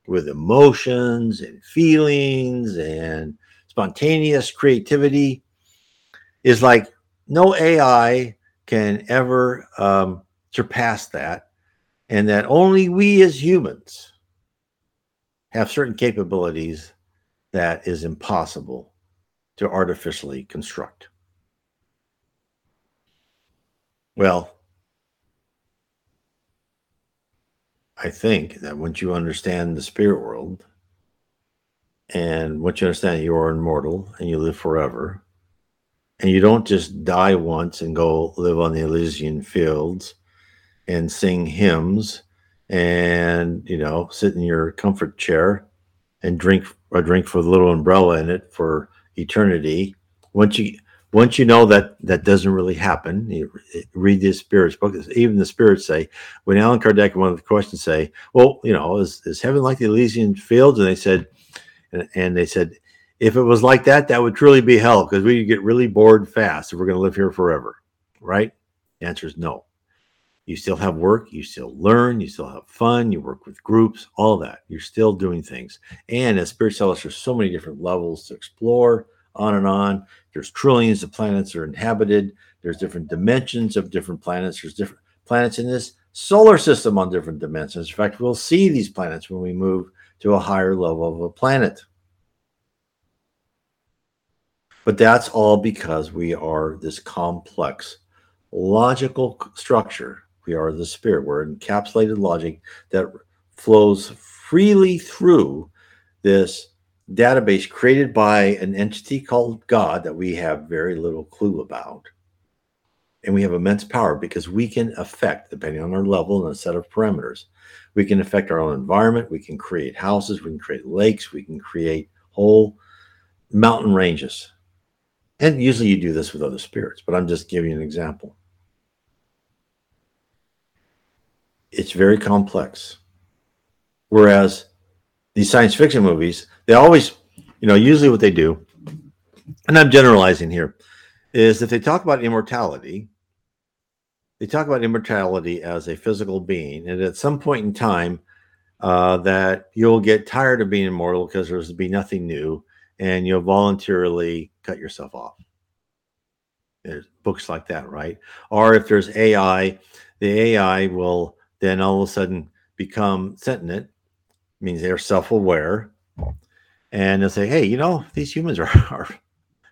[0.06, 3.38] with emotions and feelings and
[3.68, 5.42] spontaneous creativity
[6.44, 6.88] is like
[7.28, 8.36] no AI
[8.66, 11.48] can ever um, surpass that,
[12.08, 14.12] and that only we as humans
[15.50, 16.92] have certain capabilities
[17.52, 18.92] that is impossible
[19.56, 21.08] to artificially construct.
[24.16, 24.54] Well,
[27.96, 30.64] I think that once you understand the spirit world,
[32.10, 35.24] and once you understand you are immortal and you live forever,
[36.20, 40.14] and you don't just die once and go live on the Elysian fields
[40.86, 42.22] and sing hymns
[42.68, 45.66] and you know sit in your comfort chair
[46.22, 49.94] and drink a drink with a little umbrella in it for eternity.
[50.32, 50.78] Once you
[51.12, 53.52] once you know that that doesn't really happen, you
[53.94, 54.94] read the spirits book.
[55.14, 56.08] Even the spirits say,
[56.44, 59.78] when Allan Kardec, one of the questions say, "Well, you know, is, is heaven like
[59.78, 61.26] the Elysian fields?" And they said,
[61.92, 62.72] and, and they said,
[63.20, 66.28] if it was like that, that would truly be hell because we get really bored
[66.28, 67.76] fast if we're going to live here forever,
[68.20, 68.50] right?
[68.98, 69.64] The answer is no.
[70.44, 74.08] You still have work, you still learn, you still have fun, you work with groups,
[74.16, 74.60] all that.
[74.66, 75.78] You're still doing things.
[76.08, 80.06] And as spirit us, there's so many different levels to explore, on and on.
[80.32, 82.32] There's trillions of planets that are inhabited.
[82.62, 84.60] There's different dimensions of different planets.
[84.60, 87.88] There's different planets in this solar system on different dimensions.
[87.88, 89.90] In fact, we'll see these planets when we move
[90.20, 91.80] to a higher level of a planet.
[94.84, 97.98] But that's all because we are this complex
[98.50, 100.24] logical structure.
[100.46, 101.24] We are the spirit.
[101.24, 103.06] We're encapsulated logic that
[103.56, 105.70] flows freely through
[106.22, 106.68] this
[107.10, 112.06] database created by an entity called God that we have very little clue about.
[113.24, 116.58] And we have immense power because we can affect, depending on our level and a
[116.58, 117.44] set of parameters,
[117.94, 119.30] we can affect our own environment.
[119.30, 120.42] We can create houses.
[120.42, 121.32] We can create lakes.
[121.32, 122.76] We can create whole
[123.52, 124.50] mountain ranges.
[125.38, 128.36] And usually you do this with other spirits, but I'm just giving you an example.
[131.70, 132.98] It's very complex.
[134.08, 134.66] Whereas
[135.34, 137.12] these science fiction movies, they always,
[137.60, 138.64] you know, usually what they do,
[139.68, 140.76] and I'm generalizing here,
[141.32, 143.08] is if they talk about immortality,
[144.38, 146.88] they talk about immortality as a physical being.
[146.88, 148.20] And at some point in time,
[148.80, 152.64] uh, that you'll get tired of being immortal because there's be nothing new,
[152.98, 155.36] and you'll voluntarily cut yourself off.
[156.84, 158.18] There's books like that, right?
[158.50, 159.78] Or if there's AI,
[160.18, 163.88] the AI will then all of a sudden become sentient,
[164.62, 165.90] means they're self-aware,
[166.92, 169.08] and they'll say, "Hey, you know, these humans are, are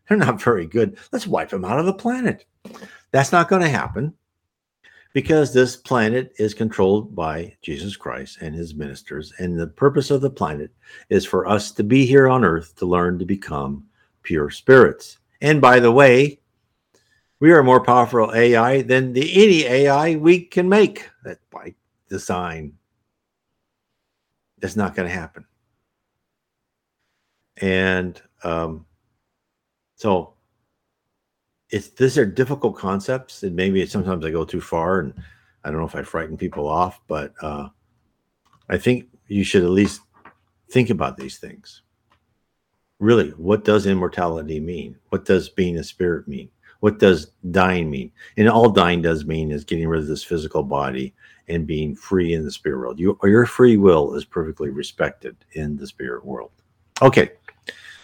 [0.09, 0.99] they're not very good.
[1.13, 2.45] Let's wipe them out of the planet."
[3.13, 4.15] That's not going to happen
[5.13, 9.33] because this planet is controlled by Jesus Christ and his ministers.
[9.39, 10.71] And the purpose of the planet
[11.09, 13.85] is for us to be here on earth to learn to become
[14.23, 15.19] pure spirits.
[15.41, 16.41] And by the way,
[17.41, 21.75] we are more powerful AI than the any AI we can make that by
[22.09, 22.75] design.
[24.63, 25.45] It's not going to happen.
[27.57, 28.87] And um,
[29.97, 30.35] so
[31.71, 35.15] it's these are difficult concepts, and maybe sometimes I go too far, and
[35.65, 37.69] I don't know if I frighten people off, but uh,
[38.69, 40.01] I think you should at least
[40.71, 41.83] think about these things.
[42.99, 44.99] Really, what does immortality mean?
[45.09, 46.51] What does being a spirit mean?
[46.81, 48.11] What does dying mean?
[48.37, 51.15] And all dying does mean is getting rid of this physical body
[51.49, 52.99] and being free in the spirit world.
[52.99, 56.51] You, your free will is perfectly respected in the spirit world.
[57.03, 57.31] Okay,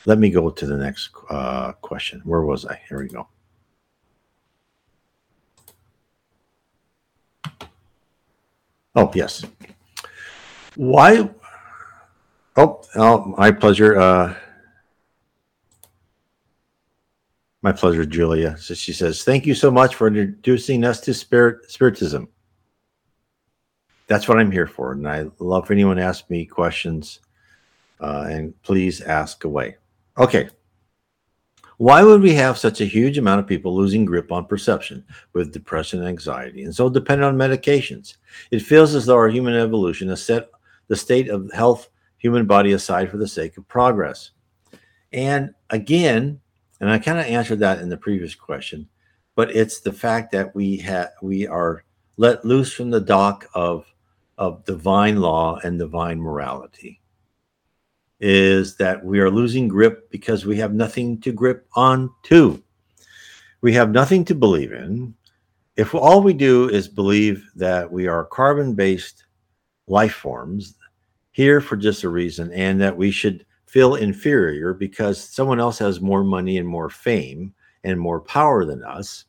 [0.05, 2.20] let me go to the next uh, question.
[2.24, 2.81] Where was I?
[2.89, 3.29] Here we go.
[8.95, 9.45] Oh, yes.
[10.74, 11.29] Why?
[12.57, 13.99] Oh, oh my pleasure.
[13.99, 14.35] Uh,
[17.67, 18.57] my pleasure, Julia.
[18.59, 22.29] So she says, "Thank you so much for introducing us to spirit spiritism.
[24.07, 27.19] That's what I'm here for, and I love if anyone asks me questions.
[27.99, 29.79] Uh, and please ask away.
[30.17, 30.49] Okay,
[31.79, 35.53] why would we have such a huge amount of people losing grip on perception with
[35.53, 38.17] depression and anxiety and so dependent on medications?
[38.53, 40.51] It feels as though our human evolution has set
[40.87, 41.89] the state of health
[42.19, 44.31] human body aside for the sake of progress.
[45.12, 46.41] And again,
[46.81, 48.89] and I kind of answered that in the previous question,
[49.35, 51.85] but it's the fact that we have we are
[52.16, 53.87] let loose from the dock of
[54.39, 57.01] of divine law and divine morality
[58.20, 62.62] is that we are losing grip because we have nothing to grip on to.
[63.61, 65.14] We have nothing to believe in.
[65.77, 69.24] If all we do is believe that we are carbon based
[69.87, 70.74] life forms
[71.33, 76.01] here for just a reason and that we should feel inferior because someone else has
[76.01, 77.53] more money and more fame
[77.85, 79.25] and more power than us,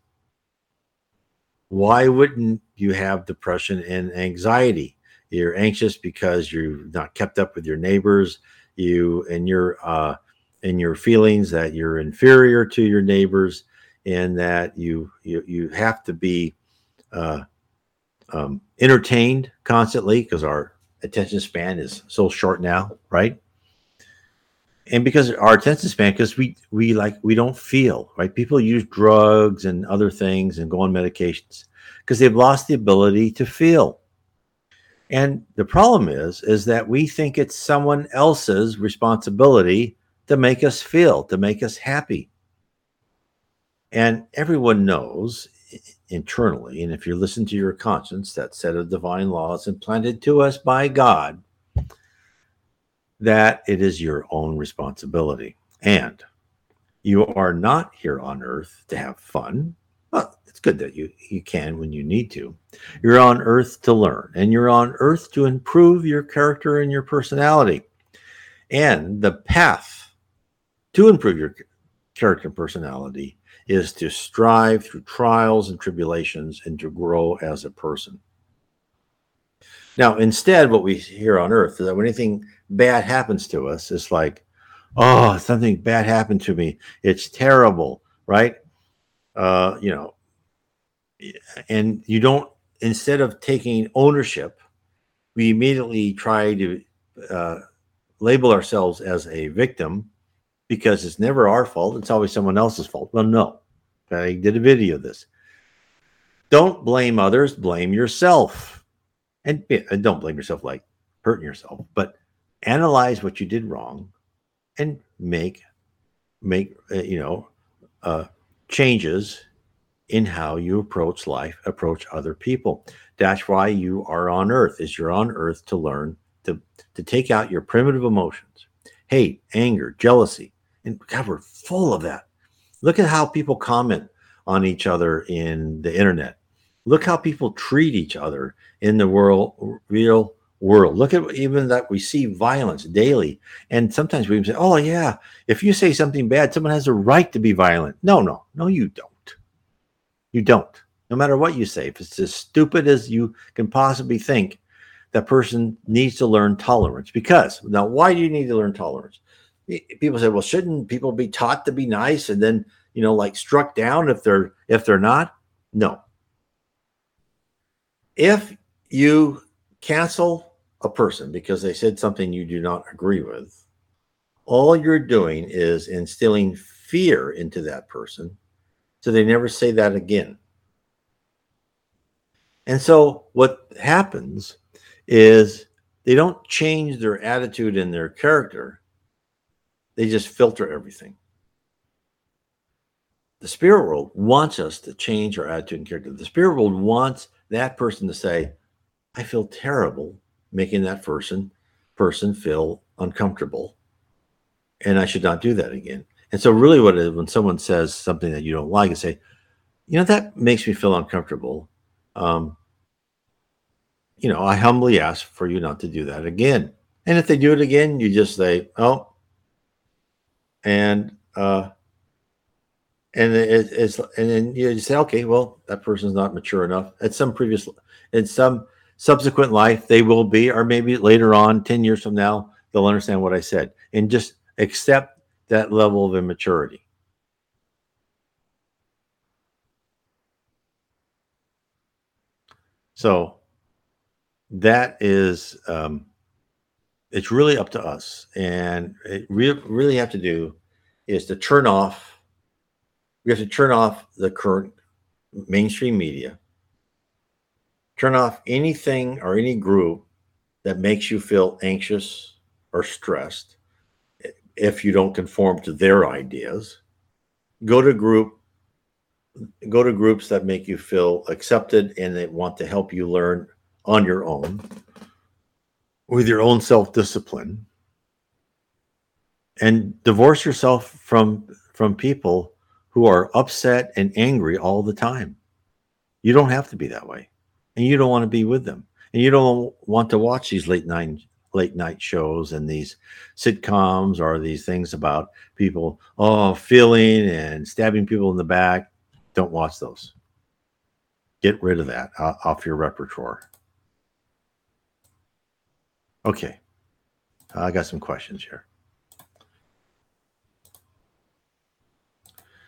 [1.70, 4.96] why wouldn't you have depression and anxiety?
[5.30, 8.40] You're anxious because you're not kept up with your neighbors
[8.78, 10.16] you and your uh,
[10.64, 13.66] and your feelings that you're inferior to your neighbors
[14.06, 16.56] and that you you, you have to be
[17.12, 17.42] uh,
[18.32, 20.74] um, entertained constantly because our
[21.04, 23.42] attention span is so short now right
[24.92, 28.84] and because our attention span because we we like we don't feel right people use
[28.86, 31.66] drugs and other things and go on medications
[32.00, 34.00] because they've lost the ability to feel
[35.10, 39.96] and the problem is, is that we think it's someone else's responsibility
[40.28, 42.30] to make us feel, to make us happy.
[43.92, 45.48] And everyone knows
[46.10, 50.42] internally, and if you listen to your conscience, that set of divine laws implanted to
[50.42, 51.42] us by God,
[53.20, 55.56] that it is your own responsibility.
[55.82, 56.24] And
[57.04, 59.76] you are not here on earth to have fun.
[60.12, 62.56] Well, it's good that you you can when you need to.
[63.02, 67.04] You're on earth to learn, and you're on earth to improve your character and your
[67.04, 67.84] personality.
[68.72, 70.12] And the path
[70.94, 71.56] to improve your
[72.16, 73.38] character and personality
[73.68, 78.20] is to strive through trials and tribulations and to grow as a person.
[79.98, 83.92] Now, instead, what we hear on earth is that when anything bad happens to us,
[83.92, 84.46] it's like,
[84.96, 86.78] oh, something bad happened to me.
[87.04, 88.56] It's terrible, right?
[89.36, 90.16] Uh, you know,
[91.70, 92.50] and you don't
[92.82, 94.62] instead of taking ownership
[95.38, 96.82] we immediately try to
[97.30, 97.60] uh,
[98.20, 100.10] label ourselves as a victim
[100.68, 101.96] because it's never our fault.
[101.96, 103.12] It's always someone else's fault.
[103.14, 103.60] Well no.
[104.10, 105.28] I did a video of this.
[106.50, 107.56] Don't blame others.
[107.56, 108.77] Blame yourself
[109.48, 110.84] and, and don't blame yourself like
[111.22, 112.18] hurting yourself but
[112.64, 114.10] analyze what you did wrong
[114.78, 115.64] and make
[116.42, 117.50] make uh, you know
[118.04, 118.26] uh,
[118.70, 119.44] changes
[120.10, 122.86] in how you approach life, approach other people.
[123.18, 126.62] That's why you are on earth, is you're on earth to learn to,
[126.94, 128.68] to take out your primitive emotions,
[129.08, 130.54] hate, anger, jealousy.
[130.86, 132.28] And God, we're full of that.
[132.82, 134.08] Look at how people comment
[134.46, 136.37] on each other in the internet.
[136.88, 140.98] Look how people treat each other in the world, real world.
[140.98, 143.42] Look at even that we see violence daily.
[143.70, 145.18] And sometimes we say, oh, yeah,
[145.48, 147.98] if you say something bad, someone has a right to be violent.
[148.04, 149.36] No, no, no, you don't.
[150.32, 150.82] You don't.
[151.10, 154.58] No matter what you say, if it's as stupid as you can possibly think,
[155.12, 157.12] that person needs to learn tolerance.
[157.12, 159.20] Because now, why do you need to learn tolerance?
[160.00, 163.36] People say, well, shouldn't people be taught to be nice and then, you know, like
[163.36, 165.36] struck down if they're if they're not?
[165.74, 166.02] No.
[168.18, 168.58] If
[168.90, 169.42] you
[169.80, 173.66] cancel a person because they said something you do not agree with,
[174.46, 178.36] all you're doing is instilling fear into that person
[179.02, 180.38] so they never say that again.
[182.66, 184.58] And so what happens
[185.08, 185.68] is
[186.04, 188.82] they don't change their attitude and their character,
[189.96, 191.16] they just filter everything.
[193.40, 196.12] The spirit world wants us to change our attitude and character.
[196.12, 198.54] The spirit world wants that person to say,
[199.16, 200.18] I feel terrible
[200.52, 201.52] making that person
[201.96, 203.76] person feel uncomfortable.
[204.86, 206.06] And I should not do that again.
[206.32, 209.20] And so really what is when someone says something that you don't like and say,
[209.88, 211.70] you know, that makes me feel uncomfortable.
[212.16, 212.58] Um,
[214.18, 216.74] you know, I humbly ask for you not to do that again.
[217.06, 219.14] And if they do it again, you just say, oh,
[220.64, 221.70] and uh
[223.18, 226.94] and it, it's and then you say, okay, well, that person's not mature enough.
[227.02, 227.68] At some previous
[228.14, 232.52] in some subsequent life they will be or maybe later on 10 years from now
[232.72, 233.74] they'll understand what i said.
[233.94, 236.86] And just accept that level of immaturity.
[242.94, 243.38] So
[244.52, 246.06] that is um,
[247.12, 248.28] it's really up to us.
[248.36, 250.56] And it re- really have to do
[251.08, 252.17] is to turn off
[253.28, 254.74] we have to turn off the current
[255.48, 256.40] mainstream media
[257.98, 260.06] turn off anything or any group
[260.64, 262.36] that makes you feel anxious
[262.72, 263.58] or stressed
[264.56, 266.82] if you don't conform to their ideas.
[267.66, 268.40] Go to group
[269.70, 273.48] go to groups that make you feel accepted and they want to help you learn
[273.86, 274.60] on your own
[276.08, 277.64] with your own self-discipline
[279.62, 282.57] and divorce yourself from from people
[282.98, 285.36] who are upset and angry all the time.
[286.24, 287.30] You don't have to be that way.
[287.76, 288.88] And you don't want to be with them.
[289.14, 291.20] And you don't want to watch these late night
[291.54, 292.96] late night shows and these
[293.36, 298.92] sitcoms or these things about people oh feeling and stabbing people in the back.
[299.36, 300.16] Don't watch those.
[301.44, 303.42] Get rid of that uh, off your repertoire.
[306.26, 306.60] Okay.
[307.54, 308.67] I got some questions here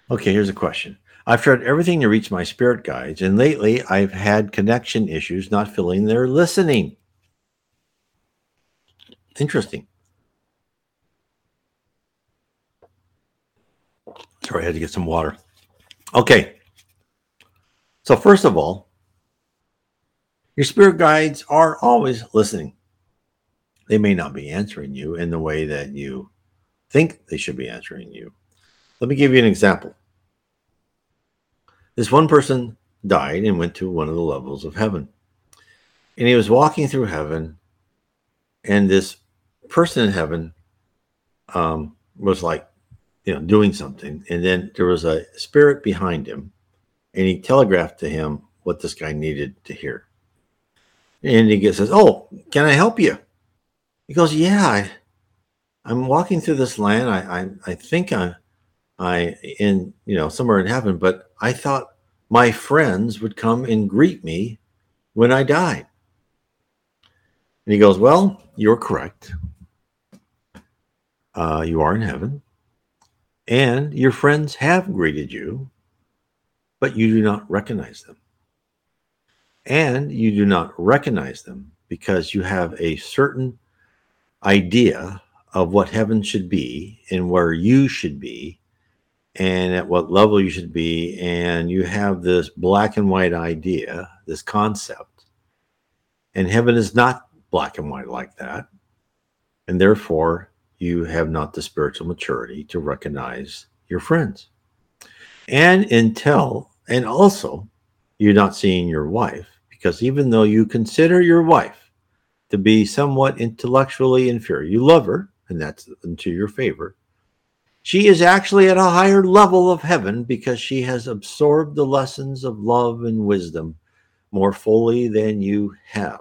[0.10, 0.98] okay here's a question
[1.30, 5.76] I've tried everything to reach my spirit guides, and lately I've had connection issues not
[5.76, 6.98] feeling they're listening.
[9.40, 9.86] Interesting.
[14.44, 15.38] Sorry, I had to get some water.
[16.16, 16.56] Okay.
[18.02, 18.90] So, first of all,
[20.56, 22.74] your spirit guides are always listening.
[23.88, 26.32] They may not be answering you in the way that you
[26.90, 28.34] think they should be answering you.
[29.00, 29.96] Let me give you an example.
[32.00, 35.10] This one person died and went to one of the levels of heaven.
[36.18, 37.58] And he was walking through heaven,
[38.64, 39.18] and this
[39.68, 40.54] person in heaven
[41.54, 42.66] um, was like,
[43.26, 44.24] you know, doing something.
[44.30, 46.54] And then there was a spirit behind him,
[47.14, 50.06] and he telegraphed to him what this guy needed to hear.
[51.22, 53.18] And he gets, says, Oh, can I help you?
[54.08, 54.92] He goes, Yeah, I,
[55.84, 57.10] I'm walking through this land.
[57.10, 58.36] I, I, I think I,
[59.00, 61.96] I in you know somewhere in heaven, but I thought
[62.30, 64.60] my friends would come and greet me
[65.14, 65.88] when I died.
[67.66, 69.32] And he goes, Well, you're correct.
[71.34, 72.42] Uh, you are in heaven,
[73.48, 75.70] and your friends have greeted you,
[76.80, 78.18] but you do not recognize them.
[79.66, 83.60] And you do not recognize them because you have a certain
[84.44, 85.22] idea
[85.54, 88.59] of what heaven should be and where you should be
[89.40, 91.18] and at what level you should be.
[91.20, 95.26] And you have this black and white idea, this concept.
[96.36, 98.68] And heaven is not black and white like that.
[99.68, 104.50] And therefore, you have not the spiritual maturity to recognize your friends.
[105.48, 107.68] And until, and also,
[108.18, 111.92] you're not seeing your wife, because even though you consider your wife
[112.50, 116.96] to be somewhat intellectually inferior, you love her, and that's into your favor,
[117.90, 122.44] she is actually at a higher level of heaven because she has absorbed the lessons
[122.44, 123.76] of love and wisdom
[124.32, 126.20] more fully than you have.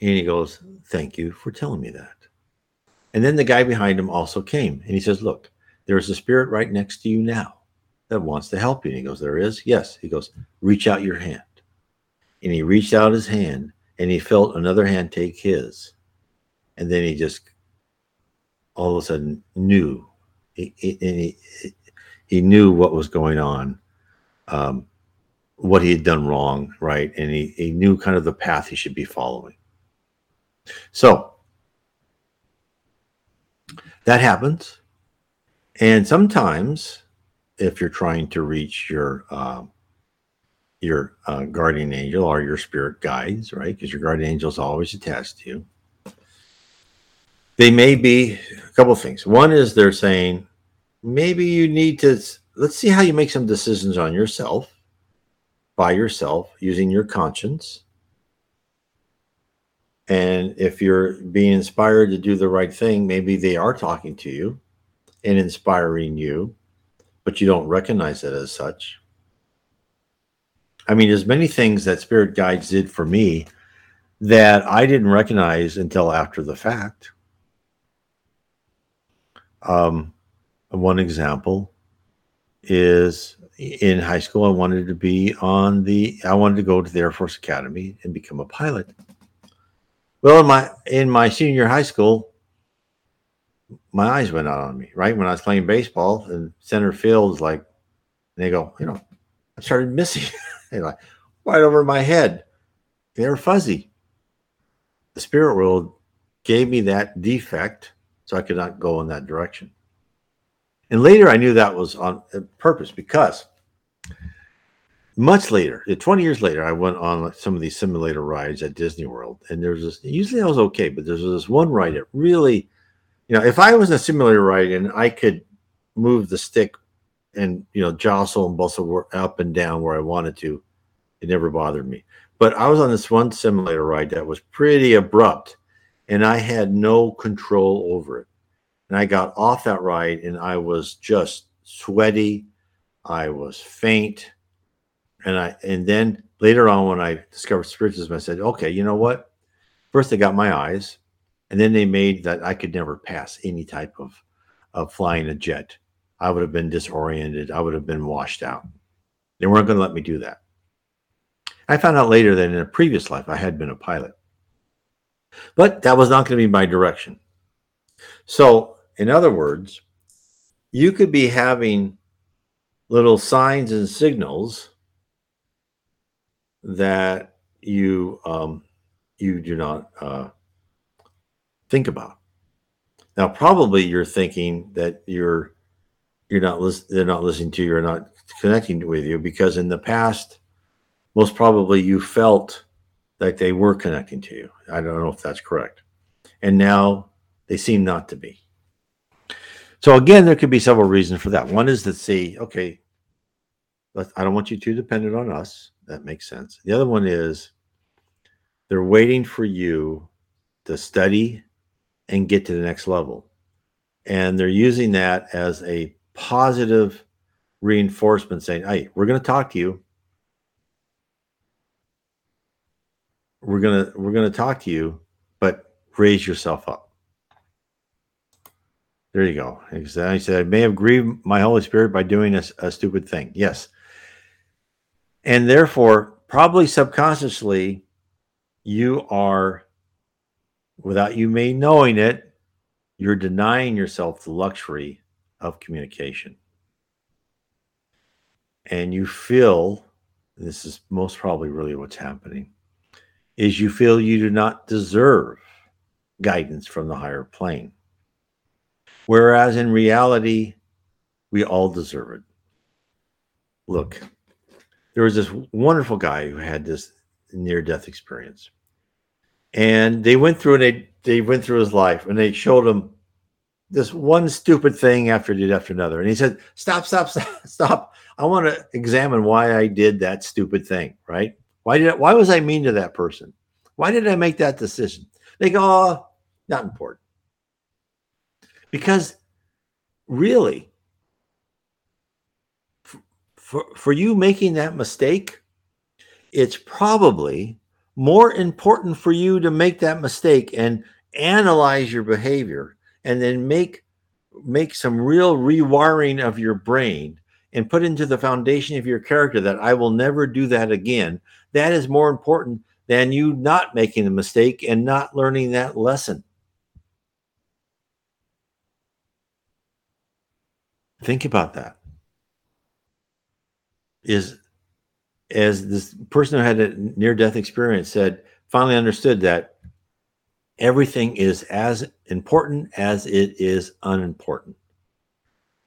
[0.00, 2.16] And he goes, Thank you for telling me that.
[3.12, 5.50] And then the guy behind him also came and he says, Look,
[5.84, 7.58] there's a spirit right next to you now
[8.08, 8.92] that wants to help you.
[8.92, 9.66] And he goes, There is?
[9.66, 9.94] Yes.
[9.98, 10.30] He goes,
[10.62, 11.42] Reach out your hand.
[12.42, 15.92] And he reached out his hand and he felt another hand take his.
[16.78, 17.42] And then he just
[18.78, 20.06] all of a sudden knew.
[20.52, 21.36] He, he,
[22.26, 23.78] he, knew what was going on,
[24.46, 24.86] um,
[25.56, 27.12] what he had done wrong, right?
[27.16, 29.56] And he, he knew kind of the path he should be following.
[30.92, 31.34] So
[34.04, 34.78] that happens.
[35.80, 37.02] And sometimes,
[37.58, 39.64] if you're trying to reach your uh,
[40.80, 43.74] your uh, guardian angel or your spirit guides, right?
[43.74, 45.66] Because your guardian angel is always attached to you.
[47.58, 49.26] They may be a couple of things.
[49.26, 50.46] One is they're saying
[51.02, 52.20] maybe you need to
[52.56, 54.72] let's see how you make some decisions on yourself
[55.76, 57.82] by yourself using your conscience.
[60.06, 64.30] And if you're being inspired to do the right thing, maybe they are talking to
[64.30, 64.60] you
[65.24, 66.54] and inspiring you,
[67.24, 68.98] but you don't recognize it as such.
[70.88, 73.46] I mean, there's many things that spirit guides did for me
[74.20, 77.10] that I didn't recognize until after the fact.
[79.62, 80.12] Um,
[80.70, 81.72] one example
[82.62, 86.90] is in high school, I wanted to be on the, I wanted to go to
[86.90, 88.90] the Air Force Academy and become a pilot.
[90.22, 92.32] Well, in my in my senior high school,
[93.92, 94.90] my eyes went out on me.
[94.94, 97.64] Right when I was playing baseball, and center field is like,
[98.36, 99.00] they go, you know,
[99.56, 100.24] I started missing.
[100.70, 100.98] they like
[101.44, 102.44] right over my head.
[103.14, 103.90] They were fuzzy.
[105.14, 105.94] The spirit world
[106.44, 107.92] gave me that defect,
[108.28, 109.70] so I could not go in that direction.
[110.90, 113.46] And later I knew that was on uh, purpose because
[115.16, 119.06] much later, 20 years later, I went on some of these simulator rides at Disney
[119.06, 119.38] World.
[119.48, 122.68] And there's this, usually I was okay, but there's this one ride that really,
[123.28, 125.42] you know, if I was in a simulator ride and I could
[125.96, 126.74] move the stick
[127.34, 130.62] and, you know, jostle and bustle up and down where I wanted to,
[131.22, 132.04] it never bothered me.
[132.38, 135.56] But I was on this one simulator ride that was pretty abrupt
[136.08, 138.28] and I had no control over it
[138.88, 142.46] and I got off that ride and I was just sweaty.
[143.04, 144.32] I was faint.
[145.24, 148.96] And I and then later on when I discovered spiritism, I said, okay, you know
[148.96, 149.30] what?
[149.90, 150.98] First they got my eyes,
[151.50, 154.14] and then they made that I could never pass any type of
[154.74, 155.76] of flying a jet.
[156.20, 157.50] I would have been disoriented.
[157.50, 158.66] I would have been washed out.
[159.38, 160.38] They weren't going to let me do that.
[161.68, 164.12] I found out later that in a previous life I had been a pilot.
[165.54, 167.20] But that was not going to be my direction.
[168.24, 169.80] So in other words,
[170.72, 171.96] you could be having
[172.88, 174.70] little signs and signals
[176.62, 178.62] that you um,
[179.18, 180.28] you do not uh,
[181.68, 182.18] think about.
[183.16, 185.54] Now, probably you're thinking that you're
[186.28, 188.10] you're not they're not listening to you, or not
[188.40, 190.38] connecting with you because in the past,
[191.14, 192.64] most probably you felt
[193.18, 194.50] that they were connecting to you.
[194.72, 195.82] I don't know if that's correct,
[196.42, 197.10] and now
[197.46, 198.40] they seem not to be.
[199.80, 201.46] So again, there could be several reasons for that.
[201.46, 202.80] One is to see, okay,
[204.16, 205.70] I don't want you too dependent on us.
[205.86, 206.60] That makes sense.
[206.64, 207.52] The other one is
[208.68, 210.08] they're waiting for you
[210.66, 211.42] to study
[212.08, 213.26] and get to the next level.
[214.06, 217.04] And they're using that as a positive
[217.60, 219.82] reinforcement saying, hey, we're going to talk to you.
[223.40, 225.00] We're going to we're to talk to you,
[225.40, 226.90] but raise yourself up.
[229.12, 229.60] There you go.
[229.72, 233.32] He said, I may have grieved my Holy Spirit by doing a, a stupid thing.
[233.34, 233.68] Yes.
[235.24, 237.84] And therefore, probably subconsciously,
[238.64, 239.66] you are,
[240.76, 242.34] without you may knowing it,
[242.98, 245.00] you're denying yourself the luxury
[245.40, 246.36] of communication.
[248.66, 249.84] And you feel,
[250.36, 252.50] this is most probably really what's happening,
[253.38, 255.38] is you feel you do not deserve
[256.20, 257.70] guidance from the higher plane.
[259.06, 260.54] Whereas in reality,
[261.30, 262.22] we all deserve it.
[263.68, 264.02] Look,
[264.94, 266.92] there was this wonderful guy who had this
[267.32, 268.50] near death experience.
[269.54, 272.90] And they went through and they, they went through his life and they showed him
[273.70, 276.00] this one stupid thing after did after another.
[276.00, 277.94] And he said, Stop, stop, stop, stop.
[278.18, 281.34] I want to examine why I did that stupid thing, right?
[281.68, 283.30] Why did I, why was I mean to that person?
[283.76, 285.04] Why did I make that decision?
[285.38, 286.06] They go, oh,
[286.48, 287.02] not important.
[288.70, 289.16] Because
[290.06, 290.70] really,
[293.36, 295.42] for, for you making that mistake,
[296.32, 297.58] it's probably
[297.96, 300.82] more important for you to make that mistake and
[301.18, 303.84] analyze your behavior and then make
[304.42, 307.20] make some real rewiring of your brain
[307.52, 311.20] and put into the foundation of your character that I will never do that again.
[311.52, 316.24] That is more important than you not making the mistake and not learning that lesson.
[321.02, 321.76] Think about that.
[324.02, 324.38] Is
[325.30, 329.56] as this person who had a near death experience said, finally understood that
[330.58, 334.56] everything is as important as it is unimportant.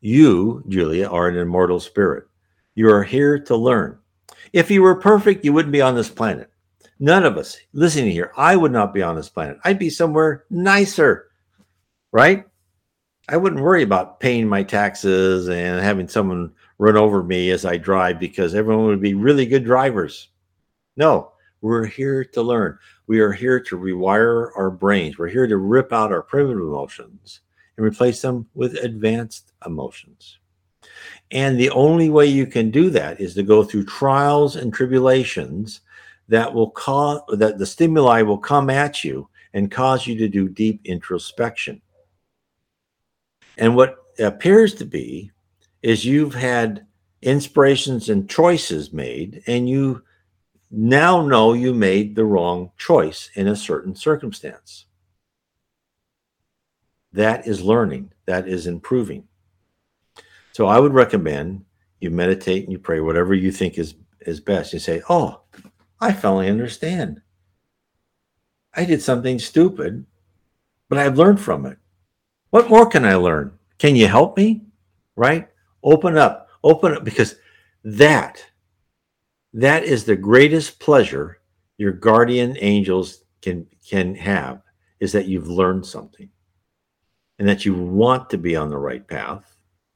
[0.02, 2.26] You, Julia, are an immortal spirit.
[2.74, 4.01] You are here to learn.
[4.54, 6.52] If you were perfect, you wouldn't be on this planet.
[7.00, 9.58] None of us listening here, I would not be on this planet.
[9.64, 11.30] I'd be somewhere nicer,
[12.12, 12.46] right?
[13.28, 17.78] I wouldn't worry about paying my taxes and having someone run over me as I
[17.78, 20.30] drive because everyone would be really good drivers.
[20.98, 21.32] No,
[21.62, 22.78] we're here to learn.
[23.08, 25.18] We are here to rewire our brains.
[25.18, 27.42] We're here to rip out our primitive emotions
[27.78, 30.40] and replace them with advanced emotions.
[31.32, 35.82] And the only way you can do that is to go through trials and tribulations
[36.28, 40.48] that will cause that the stimuli will come at you and cause you to do
[40.48, 41.82] deep introspection.
[43.58, 45.32] And what appears to be
[45.82, 46.86] is you've had
[47.22, 50.04] inspirations and choices made, and you
[50.70, 54.86] now know you made the wrong choice in a certain circumstance.
[57.14, 59.28] That is learning, that is improving.
[60.54, 61.66] So I would recommend
[62.00, 64.74] you meditate and you pray whatever you think is is best.
[64.74, 65.42] You say, "Oh,
[66.00, 67.22] I finally understand.
[68.74, 70.06] I did something stupid,
[70.90, 71.78] but I've learned from it.
[72.50, 73.58] What more can I learn?
[73.78, 74.66] Can you help me?"
[75.16, 75.50] Right?
[75.84, 76.50] Open up.
[76.64, 77.36] Open up because
[77.84, 78.46] that
[79.54, 81.40] that is the greatest pleasure
[81.78, 84.62] your guardian angels can can have
[85.00, 86.30] is that you've learned something
[87.40, 89.51] and that you want to be on the right path.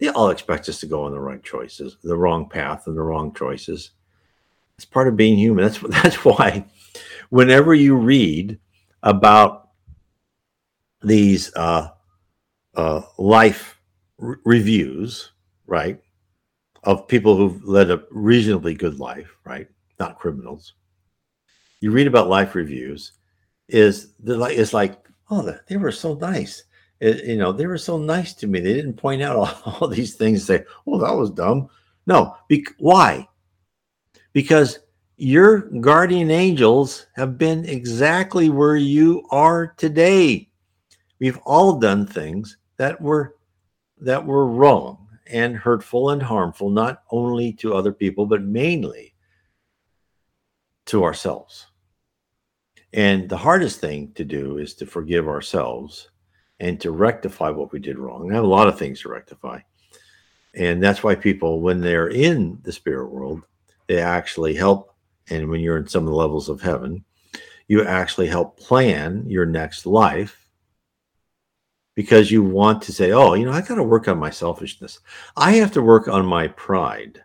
[0.06, 3.02] They all expect us to go on the right choices, the wrong path and the
[3.02, 3.90] wrong choices.
[4.78, 5.64] It's part of being human.
[5.64, 6.66] That's that's why
[7.32, 8.60] whenever you read
[9.02, 9.70] about
[11.02, 11.90] these uh,
[12.76, 13.80] uh, life
[14.20, 15.32] reviews,
[15.66, 16.00] right,
[16.84, 19.68] of people who've led a reasonably good life, right,
[20.00, 20.74] not criminals.
[21.80, 23.14] You read about life reviews,
[23.68, 26.64] is like it's like, oh, they were so nice
[27.00, 28.60] it, you know, they were so nice to me.
[28.60, 29.36] They didn't point out
[29.66, 30.46] all, all these things.
[30.46, 31.70] Say, "Oh, that was dumb."
[32.08, 33.28] No, be- why?
[34.34, 34.80] Because
[35.18, 40.50] your guardian angels have been exactly where you are today.
[41.20, 43.36] We've all done things that were
[44.00, 49.16] that were wrong and hurtful and harmful, not only to other people, but mainly
[50.88, 51.68] to ourselves.
[52.94, 56.10] And the hardest thing to do is to forgive ourselves
[56.60, 58.32] and to rectify what we did wrong.
[58.32, 59.60] I have a lot of things to rectify.
[60.54, 63.44] And that's why people, when they're in the spirit world,
[63.88, 64.94] they actually help.
[65.30, 67.04] And when you're in some of the levels of heaven,
[67.68, 70.50] you actually help plan your next life
[71.96, 75.00] because you want to say, oh, you know, I got to work on my selfishness.
[75.36, 77.24] I have to work on my pride.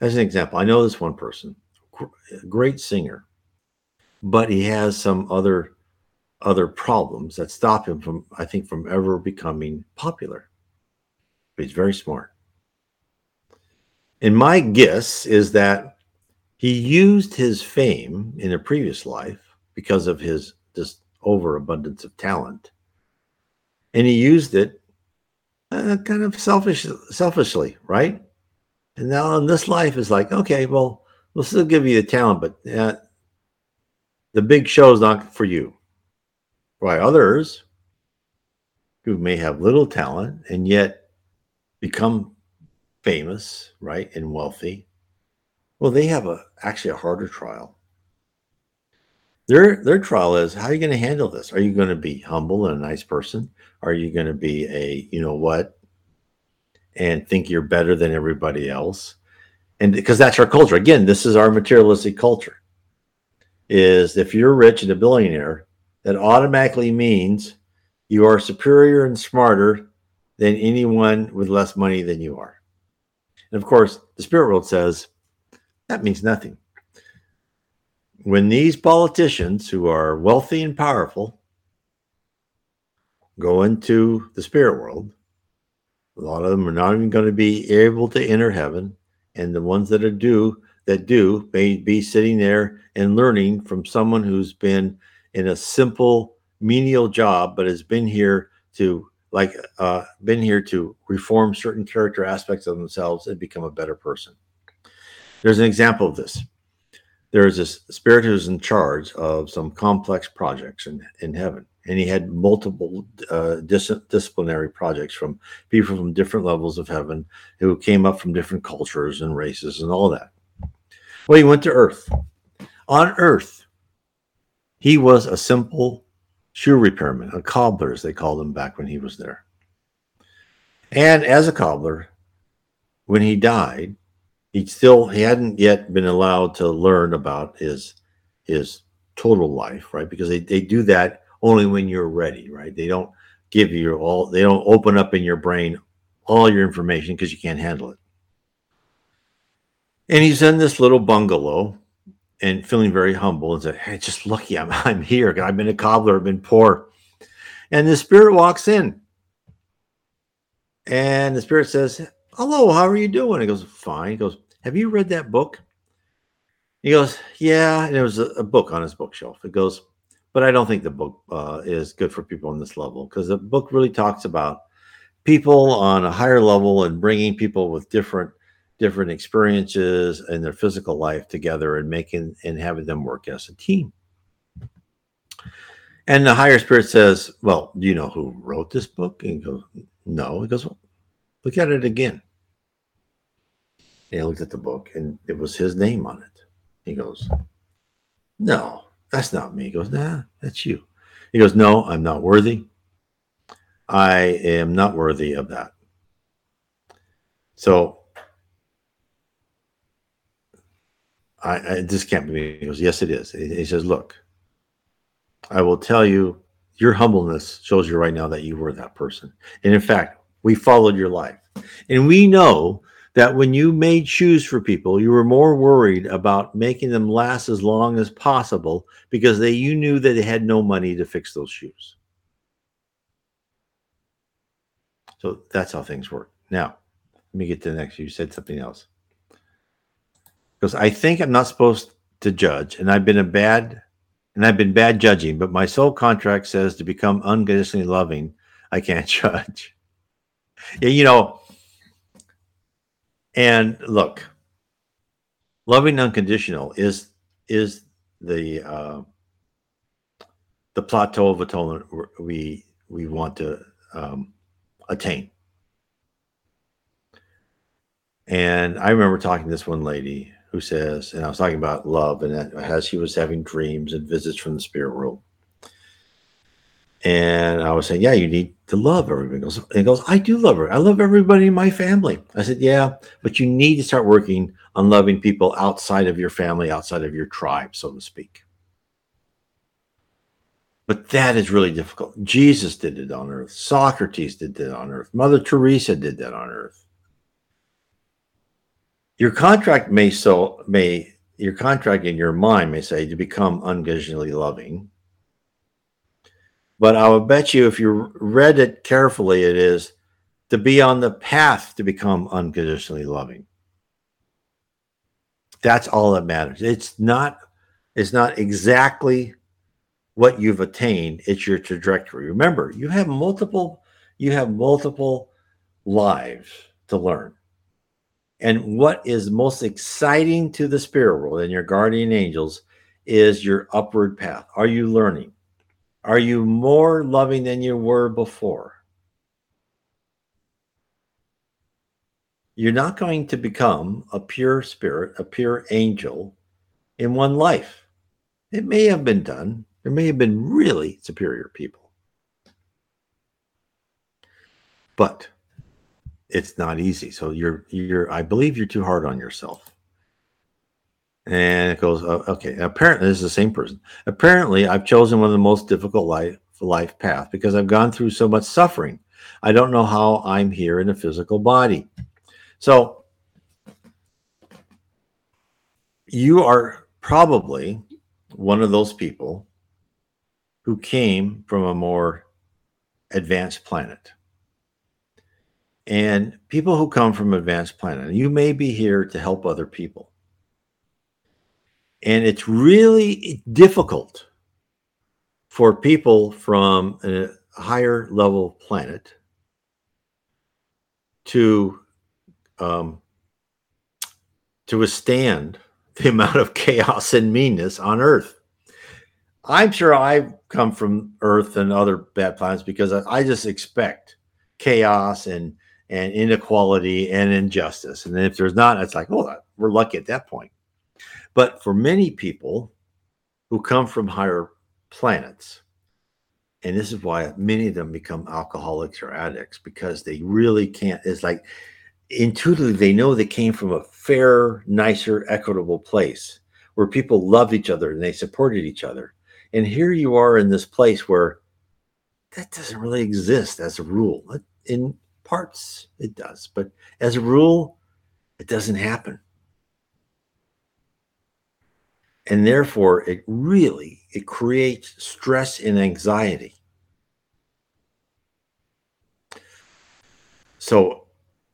[0.00, 1.54] As an example, I know this one person,
[2.48, 3.24] great singer,
[4.22, 5.73] but he has some other
[6.42, 10.50] other problems that stop him from, I think, from ever becoming popular.
[11.56, 12.32] But he's very smart.
[14.20, 15.96] And my guess is that
[16.56, 19.40] he used his fame in a previous life
[19.74, 22.70] because of his just overabundance of talent.
[23.92, 24.80] And he used it
[25.70, 28.22] uh, kind of selfish, selfishly, right?
[28.96, 31.04] And now in this life is like, okay, well,
[31.34, 32.96] we'll still give you the talent, but uh,
[34.32, 35.73] the big show is not for you.
[36.78, 37.64] Why others
[39.04, 41.10] who may have little talent and yet
[41.80, 42.34] become
[43.02, 44.86] famous, right, and wealthy,
[45.78, 47.76] well, they have a actually a harder trial.
[49.46, 51.52] Their their trial is how are you going to handle this?
[51.52, 53.50] Are you going to be humble and a nice person?
[53.82, 55.78] Are you going to be a you know what
[56.96, 59.16] and think you're better than everybody else?
[59.80, 60.76] And because that's our culture.
[60.76, 62.56] Again, this is our materialistic culture.
[63.68, 65.66] Is if you're rich and a billionaire,
[66.04, 67.56] that automatically means
[68.08, 69.90] you are superior and smarter
[70.38, 72.60] than anyone with less money than you are.
[73.50, 75.08] And of course, the spirit world says
[75.88, 76.56] that means nothing.
[78.22, 81.40] When these politicians who are wealthy and powerful
[83.38, 85.12] go into the spirit world,
[86.16, 88.96] a lot of them are not even going to be able to enter heaven.
[89.34, 93.84] And the ones that are due, that do may be sitting there and learning from
[93.84, 94.98] someone who's been
[95.34, 100.96] in a simple menial job, but has been here to like uh, been here to
[101.08, 104.34] reform certain character aspects of themselves and become a better person.
[105.42, 106.42] There's an example of this.
[107.32, 112.06] There's this spirit who's in charge of some complex projects in, in heaven, and he
[112.06, 117.26] had multiple uh, dis- disciplinary projects from people from different levels of heaven
[117.58, 120.30] who came up from different cultures and races and all that.
[121.26, 122.08] Well, he went to Earth.
[122.86, 123.63] On Earth,
[124.84, 126.04] he was a simple
[126.52, 129.46] shoe repairman, a cobbler, as they called him back when he was there.
[130.92, 132.08] And as a cobbler,
[133.06, 133.96] when he died,
[134.52, 137.94] he still he hadn't yet been allowed to learn about his
[138.42, 138.82] his
[139.16, 140.10] total life, right?
[140.10, 142.76] Because they, they do that only when you're ready, right?
[142.76, 143.08] They don't
[143.48, 145.80] give you all they don't open up in your brain
[146.26, 147.98] all your information because you can't handle it.
[150.10, 151.78] And he's in this little bungalow
[152.44, 155.34] and feeling very humble and said, Hey, just lucky I'm, I'm here.
[155.42, 156.88] I've been a cobbler, I've been poor.
[157.70, 159.00] And the spirit walks in.
[160.86, 163.40] And the spirit says, Hello, how are you doing?
[163.40, 164.10] He goes, Fine.
[164.12, 165.60] He goes, Have you read that book?
[166.82, 167.86] He goes, Yeah.
[167.86, 169.42] And there was a, a book on his bookshelf.
[169.42, 169.80] It goes,
[170.34, 173.28] But I don't think the book uh, is good for people on this level because
[173.28, 174.64] the book really talks about
[175.24, 178.30] people on a higher level and bringing people with different
[178.78, 183.54] different experiences in their physical life together and making and having them work as a
[183.54, 183.92] team.
[186.06, 189.22] And the higher spirit says, Well, do you know who wrote this book?
[189.22, 189.62] And he goes,
[190.04, 190.42] No.
[190.42, 190.78] He goes, well,
[191.44, 192.22] Look at it again.
[194.10, 196.40] And he looked at the book and it was his name on it.
[196.84, 197.28] He goes,
[198.38, 199.64] No, that's not me.
[199.64, 200.84] He goes, Nah, that's you.
[201.32, 202.66] He goes, No, I'm not worthy.
[203.88, 205.72] I am not worthy of that.
[207.56, 208.03] So
[211.44, 212.58] I, I this can't be.
[212.58, 213.32] He goes, Yes, it is.
[213.32, 214.16] He says, Look,
[215.50, 216.40] I will tell you,
[216.76, 219.32] your humbleness shows you right now that you were that person.
[219.62, 221.38] And in fact, we followed your life.
[221.88, 222.82] And we know
[223.14, 227.48] that when you made shoes for people, you were more worried about making them last
[227.48, 231.32] as long as possible because they you knew that they had no money to fix
[231.32, 231.96] those shoes.
[235.18, 236.32] So that's how things work.
[236.50, 236.76] Now,
[237.14, 237.98] let me get to the next.
[237.98, 238.88] You said something else
[240.72, 241.90] I think I'm not supposed
[242.20, 243.82] to judge, and I've been a bad,
[244.36, 245.36] and I've been bad judging.
[245.36, 248.34] But my soul contract says to become unconditionally loving,
[248.70, 249.74] I can't judge.
[250.80, 251.40] Yeah, you know.
[253.34, 254.22] And look,
[255.66, 257.10] loving unconditional is
[257.48, 257.82] is
[258.20, 259.02] the uh,
[260.74, 261.86] the plateau of atonement
[262.20, 263.60] we we want to
[263.92, 264.32] um,
[264.88, 265.30] attain.
[268.26, 271.84] And I remember talking to this one lady who says, and I was talking about
[271.84, 275.20] love and as she was having dreams and visits from the spirit world.
[277.02, 279.40] And I was saying, yeah, you need to love everybody.
[279.40, 280.72] Goes, he goes, I do love her.
[280.72, 282.22] I love everybody in my family.
[282.36, 286.30] I said, yeah, but you need to start working on loving people outside of your
[286.30, 288.44] family, outside of your tribe, so to speak.
[290.86, 292.22] But that is really difficult.
[292.22, 293.50] Jesus did it on earth.
[293.50, 295.10] Socrates did that on earth.
[295.12, 296.83] Mother Teresa did that on earth
[299.18, 304.32] your contract may so may your contract in your mind may say to become unconditionally
[304.32, 304.90] loving.
[306.78, 309.92] But i would bet you if you read it carefully it is
[310.50, 313.46] to be on the path to become unconditionally loving.
[315.62, 316.62] That's all that matters.
[316.62, 317.38] It's not
[317.94, 319.34] it's not exactly
[320.14, 321.22] what you've attained.
[321.26, 322.26] It's your trajectory.
[322.26, 323.82] Remember you have multiple
[324.18, 325.30] you have multiple
[325.84, 326.50] lives
[326.88, 327.34] to learn
[328.44, 332.60] and what is most exciting to the spirit world and your guardian angels
[333.06, 334.46] is your upward path.
[334.54, 335.32] Are you learning?
[336.04, 338.74] Are you more loving than you were before?
[342.54, 346.36] You're not going to become a pure spirit, a pure angel
[346.98, 347.86] in one life.
[348.52, 349.64] It may have been done.
[349.84, 351.90] There may have been really superior people.
[354.96, 355.28] But
[356.34, 357.10] it's not easy.
[357.10, 359.70] So you're you're I believe you're too hard on yourself.
[361.26, 362.56] And it goes, uh, okay.
[362.56, 363.80] Apparently, this is the same person.
[364.06, 368.10] Apparently, I've chosen one of the most difficult life life path because I've gone through
[368.10, 368.98] so much suffering.
[369.42, 371.86] I don't know how I'm here in a physical body.
[372.58, 373.04] So
[376.06, 377.82] you are probably
[378.34, 379.46] one of those people
[380.62, 382.26] who came from a more
[383.12, 384.12] advanced planet.
[385.86, 390.10] And people who come from advanced planet, you may be here to help other people.
[392.02, 394.26] And it's really difficult
[395.48, 399.14] for people from a higher level planet
[401.26, 401.80] to
[402.58, 403.00] um,
[404.66, 405.58] to withstand
[405.96, 408.40] the amount of chaos and meanness on Earth.
[409.44, 414.16] I'm sure I've come from Earth and other bad planets because I, I just expect
[414.58, 415.56] chaos and
[415.90, 418.06] and inequality and injustice.
[418.06, 420.50] And if there's not, it's like, oh, we're lucky at that point.
[421.34, 422.72] But for many people
[423.50, 424.50] who come from higher
[424.90, 425.62] planets,
[426.62, 431.02] and this is why many of them become alcoholics or addicts because they really can't.
[431.04, 431.44] It's like
[432.08, 436.40] intuitively they know they came from a fair, nicer, equitable place
[436.74, 439.14] where people loved each other and they supported each other.
[439.52, 441.40] And here you are in this place where
[442.34, 444.24] that doesn't really exist as a rule.
[444.66, 446.70] In parts, it does, but
[447.00, 447.78] as a rule,
[448.38, 449.20] it doesn't happen.
[452.26, 456.54] And therefore, it really it creates stress and anxiety.
[460.58, 461.04] So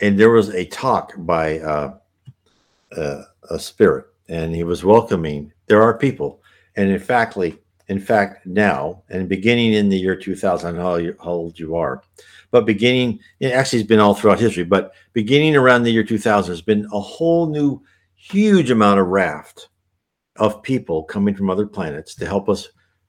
[0.01, 1.99] and there was a talk by uh,
[2.97, 5.53] uh, a spirit, and he was welcoming.
[5.66, 6.43] There are people,
[6.77, 7.37] and in fact,
[7.91, 12.05] in fact, now and beginning in the year 2000, how, old you are,
[12.53, 16.49] but beginning, it actually, it's been all throughout history, but beginning around the year 2000,
[16.49, 17.82] there's been a whole new,
[18.14, 19.70] huge amount of raft
[20.36, 22.68] of people coming from other planets to help us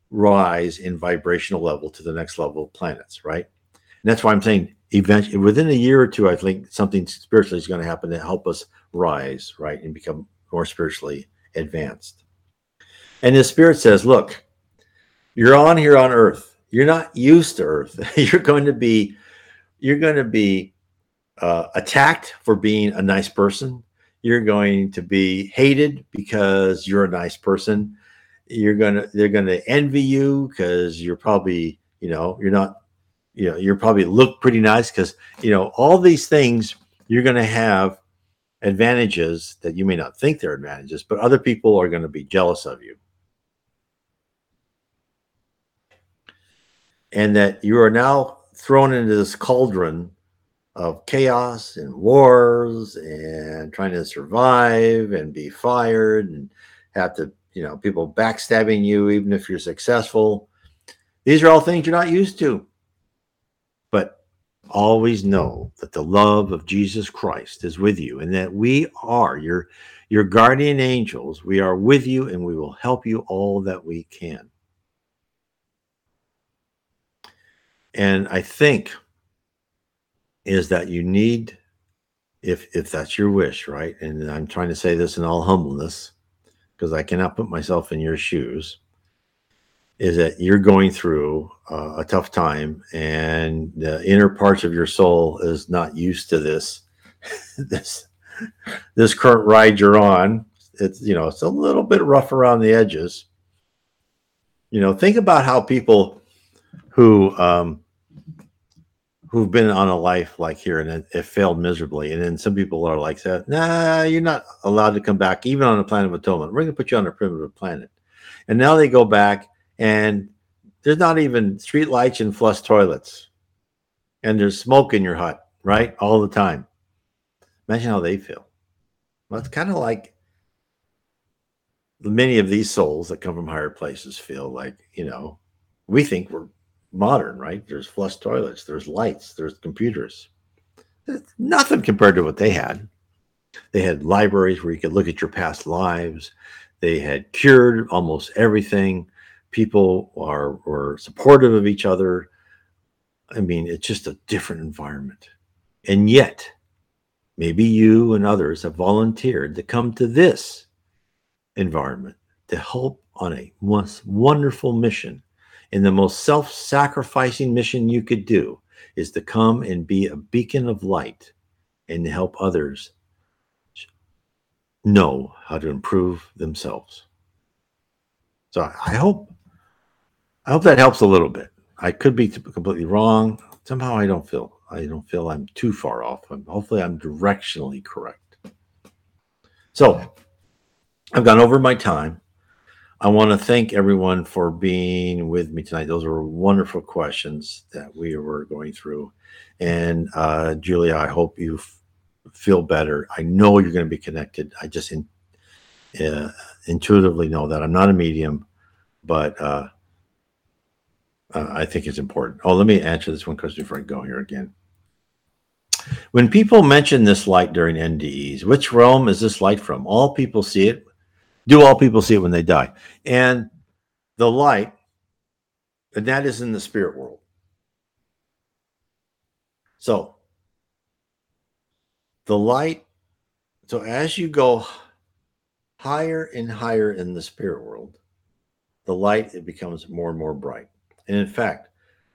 [0.10, 3.46] rise in vibrational level to the next level of planets, right?
[3.76, 7.60] And that's why I'm saying eventually within a year or two, I think something spiritually
[7.60, 12.24] is going to happen to help us rise, right, and become more spiritually advanced.
[13.22, 14.44] And the spirit says, look,
[15.36, 16.58] you're on here on earth.
[16.70, 18.00] You're not used to earth.
[18.18, 19.16] you're going to be,
[19.80, 20.74] you're going to be
[21.40, 23.84] uh, attacked for being a nice person.
[24.22, 27.98] You're going to be hated because you're a nice person.
[28.48, 32.82] You're gonna, they're going to envy you because you're probably, you know, you're not
[33.34, 36.76] you know you're probably look pretty nice because you know all these things
[37.08, 38.00] you're going to have
[38.62, 42.24] advantages that you may not think they're advantages but other people are going to be
[42.24, 42.96] jealous of you
[47.12, 50.12] and that you are now thrown into this cauldron
[50.76, 56.50] of chaos and wars and trying to survive and be fired and
[56.92, 60.48] have to you know people backstabbing you even if you're successful
[61.26, 62.66] these are all things you're not used to
[63.92, 64.22] but
[64.70, 69.38] always know that the love of Jesus Christ is with you and that we are
[69.38, 69.68] your
[70.10, 71.46] your guardian angels.
[71.46, 74.51] We are with you and we will help you all that we can.
[77.94, 78.92] And I think
[80.46, 81.58] is that you need
[82.42, 83.96] if if that's your wish, right?
[84.02, 86.12] And I'm trying to say this in all humbleness
[86.76, 88.80] because I cannot put myself in your shoes
[90.00, 94.88] is that you're going through uh, a tough time and the inner parts of your
[94.88, 96.82] soul is not used to this
[97.58, 98.08] this
[98.96, 100.44] this current ride you're on
[100.80, 103.26] it's you know it's a little bit rough around the edges
[104.72, 106.21] you know think about how people
[106.92, 107.82] who um
[109.30, 112.12] who've been on a life like here and it, it failed miserably.
[112.12, 115.66] And then some people are like that nah you're not allowed to come back even
[115.66, 116.52] on the planet of atonement.
[116.52, 117.90] We're going to put you on a primitive planet.
[118.48, 119.48] And now they go back
[119.80, 120.30] and
[120.84, 123.30] there's not even street lights and flush toilets.
[124.24, 126.68] And there's smoke in your hut right all the time.
[127.68, 128.48] Imagine how they feel.
[129.30, 130.14] Well it's kind of like
[132.02, 135.38] many of these souls that come from higher places feel like you know
[135.88, 136.48] we think we're
[136.92, 140.30] modern right there's flush toilets there's lights there's computers
[141.38, 142.88] nothing compared to what they had
[143.72, 146.32] they had libraries where you could look at your past lives
[146.80, 149.08] they had cured almost everything
[149.52, 152.30] people are were supportive of each other.
[153.30, 155.30] I mean, it's just a different environment.
[155.88, 156.50] And yet,
[157.38, 160.68] maybe you and others have volunteered to come to this
[161.56, 162.16] environment
[162.48, 165.22] to help on a wonderful mission.
[165.72, 168.60] And the most self sacrificing mission you could do
[168.96, 171.32] is to come and be a beacon of light
[171.88, 172.92] and help others
[174.84, 177.04] know how to improve themselves.
[178.52, 179.34] So I hope
[180.46, 181.50] I hope that helps a little bit.
[181.78, 183.40] I could be completely wrong.
[183.64, 186.30] Somehow I don't feel I don't feel I'm too far off.
[186.32, 188.38] I'm, hopefully I'm directionally correct.
[189.74, 190.14] So
[191.14, 192.21] I've gone over my time.
[193.04, 195.88] I want to thank everyone for being with me tonight.
[195.88, 199.12] Those were wonderful questions that we were going through.
[199.60, 201.80] And uh, Julia, I hope you f-
[202.32, 203.08] feel better.
[203.18, 204.54] I know you're going to be connected.
[204.62, 205.08] I just in,
[206.00, 206.30] uh,
[206.68, 208.46] intuitively know that I'm not a medium,
[209.04, 209.70] but uh,
[211.34, 212.42] uh, I think it's important.
[212.44, 214.54] Oh, let me answer this one question before I go here again.
[216.12, 219.88] When people mention this light during NDEs, which realm is this light from?
[219.88, 220.86] All people see it.
[221.52, 222.72] Do all people see it when they die?
[223.06, 223.50] And
[224.16, 224.72] the light,
[225.94, 227.20] and that is in the spirit world.
[229.78, 230.16] So
[232.26, 232.86] the light,
[233.68, 234.66] so as you go
[235.76, 237.98] higher and higher in the spirit world,
[238.86, 240.70] the light it becomes more and more bright.
[241.10, 241.68] And in fact,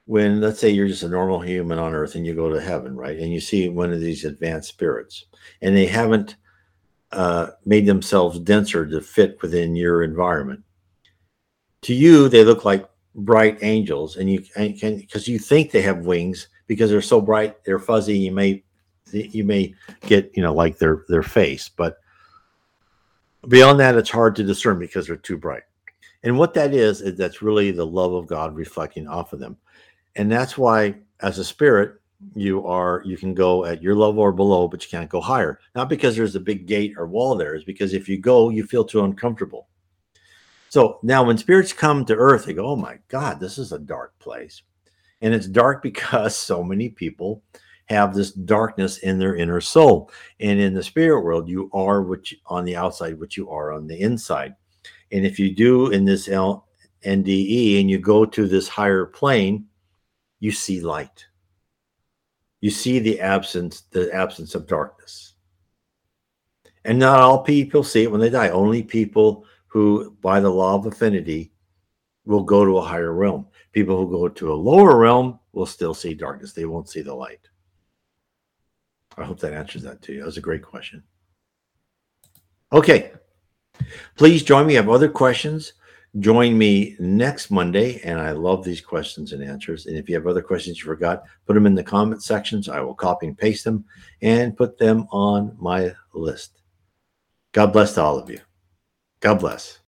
[0.07, 2.97] when let's say you're just a normal human on earth and you go to heaven,
[2.97, 5.27] right, and you see one of these advanced spirits,
[5.61, 6.37] and they haven't
[7.13, 10.63] uh, made themselves denser to fit within your environment.
[11.83, 16.07] To you, they look like bright angels, and you can because you think they have
[16.07, 18.19] wings because they're so bright, they're fuzzy.
[18.19, 18.65] You may
[19.13, 21.99] you may get you know like their their face, but
[23.49, 25.63] beyond that, it's hard to discern because they're too bright.
[26.23, 29.57] And what that is, is that's really the love of God reflecting off of them.
[30.17, 32.01] And that's why, as a spirit,
[32.35, 35.61] you are you can go at your level or below, but you can't go higher.
[35.75, 38.65] Not because there's a big gate or wall there, is because if you go, you
[38.65, 39.69] feel too uncomfortable.
[40.69, 43.79] So now when spirits come to earth, they go, Oh my God, this is a
[43.79, 44.63] dark place.
[45.21, 47.43] And it's dark because so many people
[47.87, 50.11] have this darkness in their inner soul.
[50.41, 53.73] And in the spirit world, you are what you, on the outside, what you are
[53.73, 54.57] on the inside.
[55.13, 56.67] And if you do in this L-
[57.05, 59.67] NDE and you go to this higher plane,
[60.41, 61.27] you see light.
[62.67, 65.35] You see the absence, the absence of darkness.
[66.85, 68.49] And not all people see it when they die.
[68.49, 71.53] Only people who, by the law of affinity,
[72.25, 73.47] will go to a higher realm.
[73.71, 76.55] People who go to a lower realm will still see darkness.
[76.55, 77.49] They won't see the light.
[79.17, 80.19] I hope that answers that to you.
[80.19, 81.05] That was a great question.
[82.73, 83.13] Okay.
[84.17, 84.77] Please join me.
[84.77, 85.75] I have other questions.
[86.19, 88.01] Join me next Monday.
[88.03, 89.87] And I love these questions and answers.
[89.87, 92.69] And if you have other questions you forgot, put them in the comment sections.
[92.69, 93.85] I will copy and paste them
[94.23, 96.63] and put them on my list.
[97.53, 98.41] God bless to all of you.
[99.21, 99.81] God bless.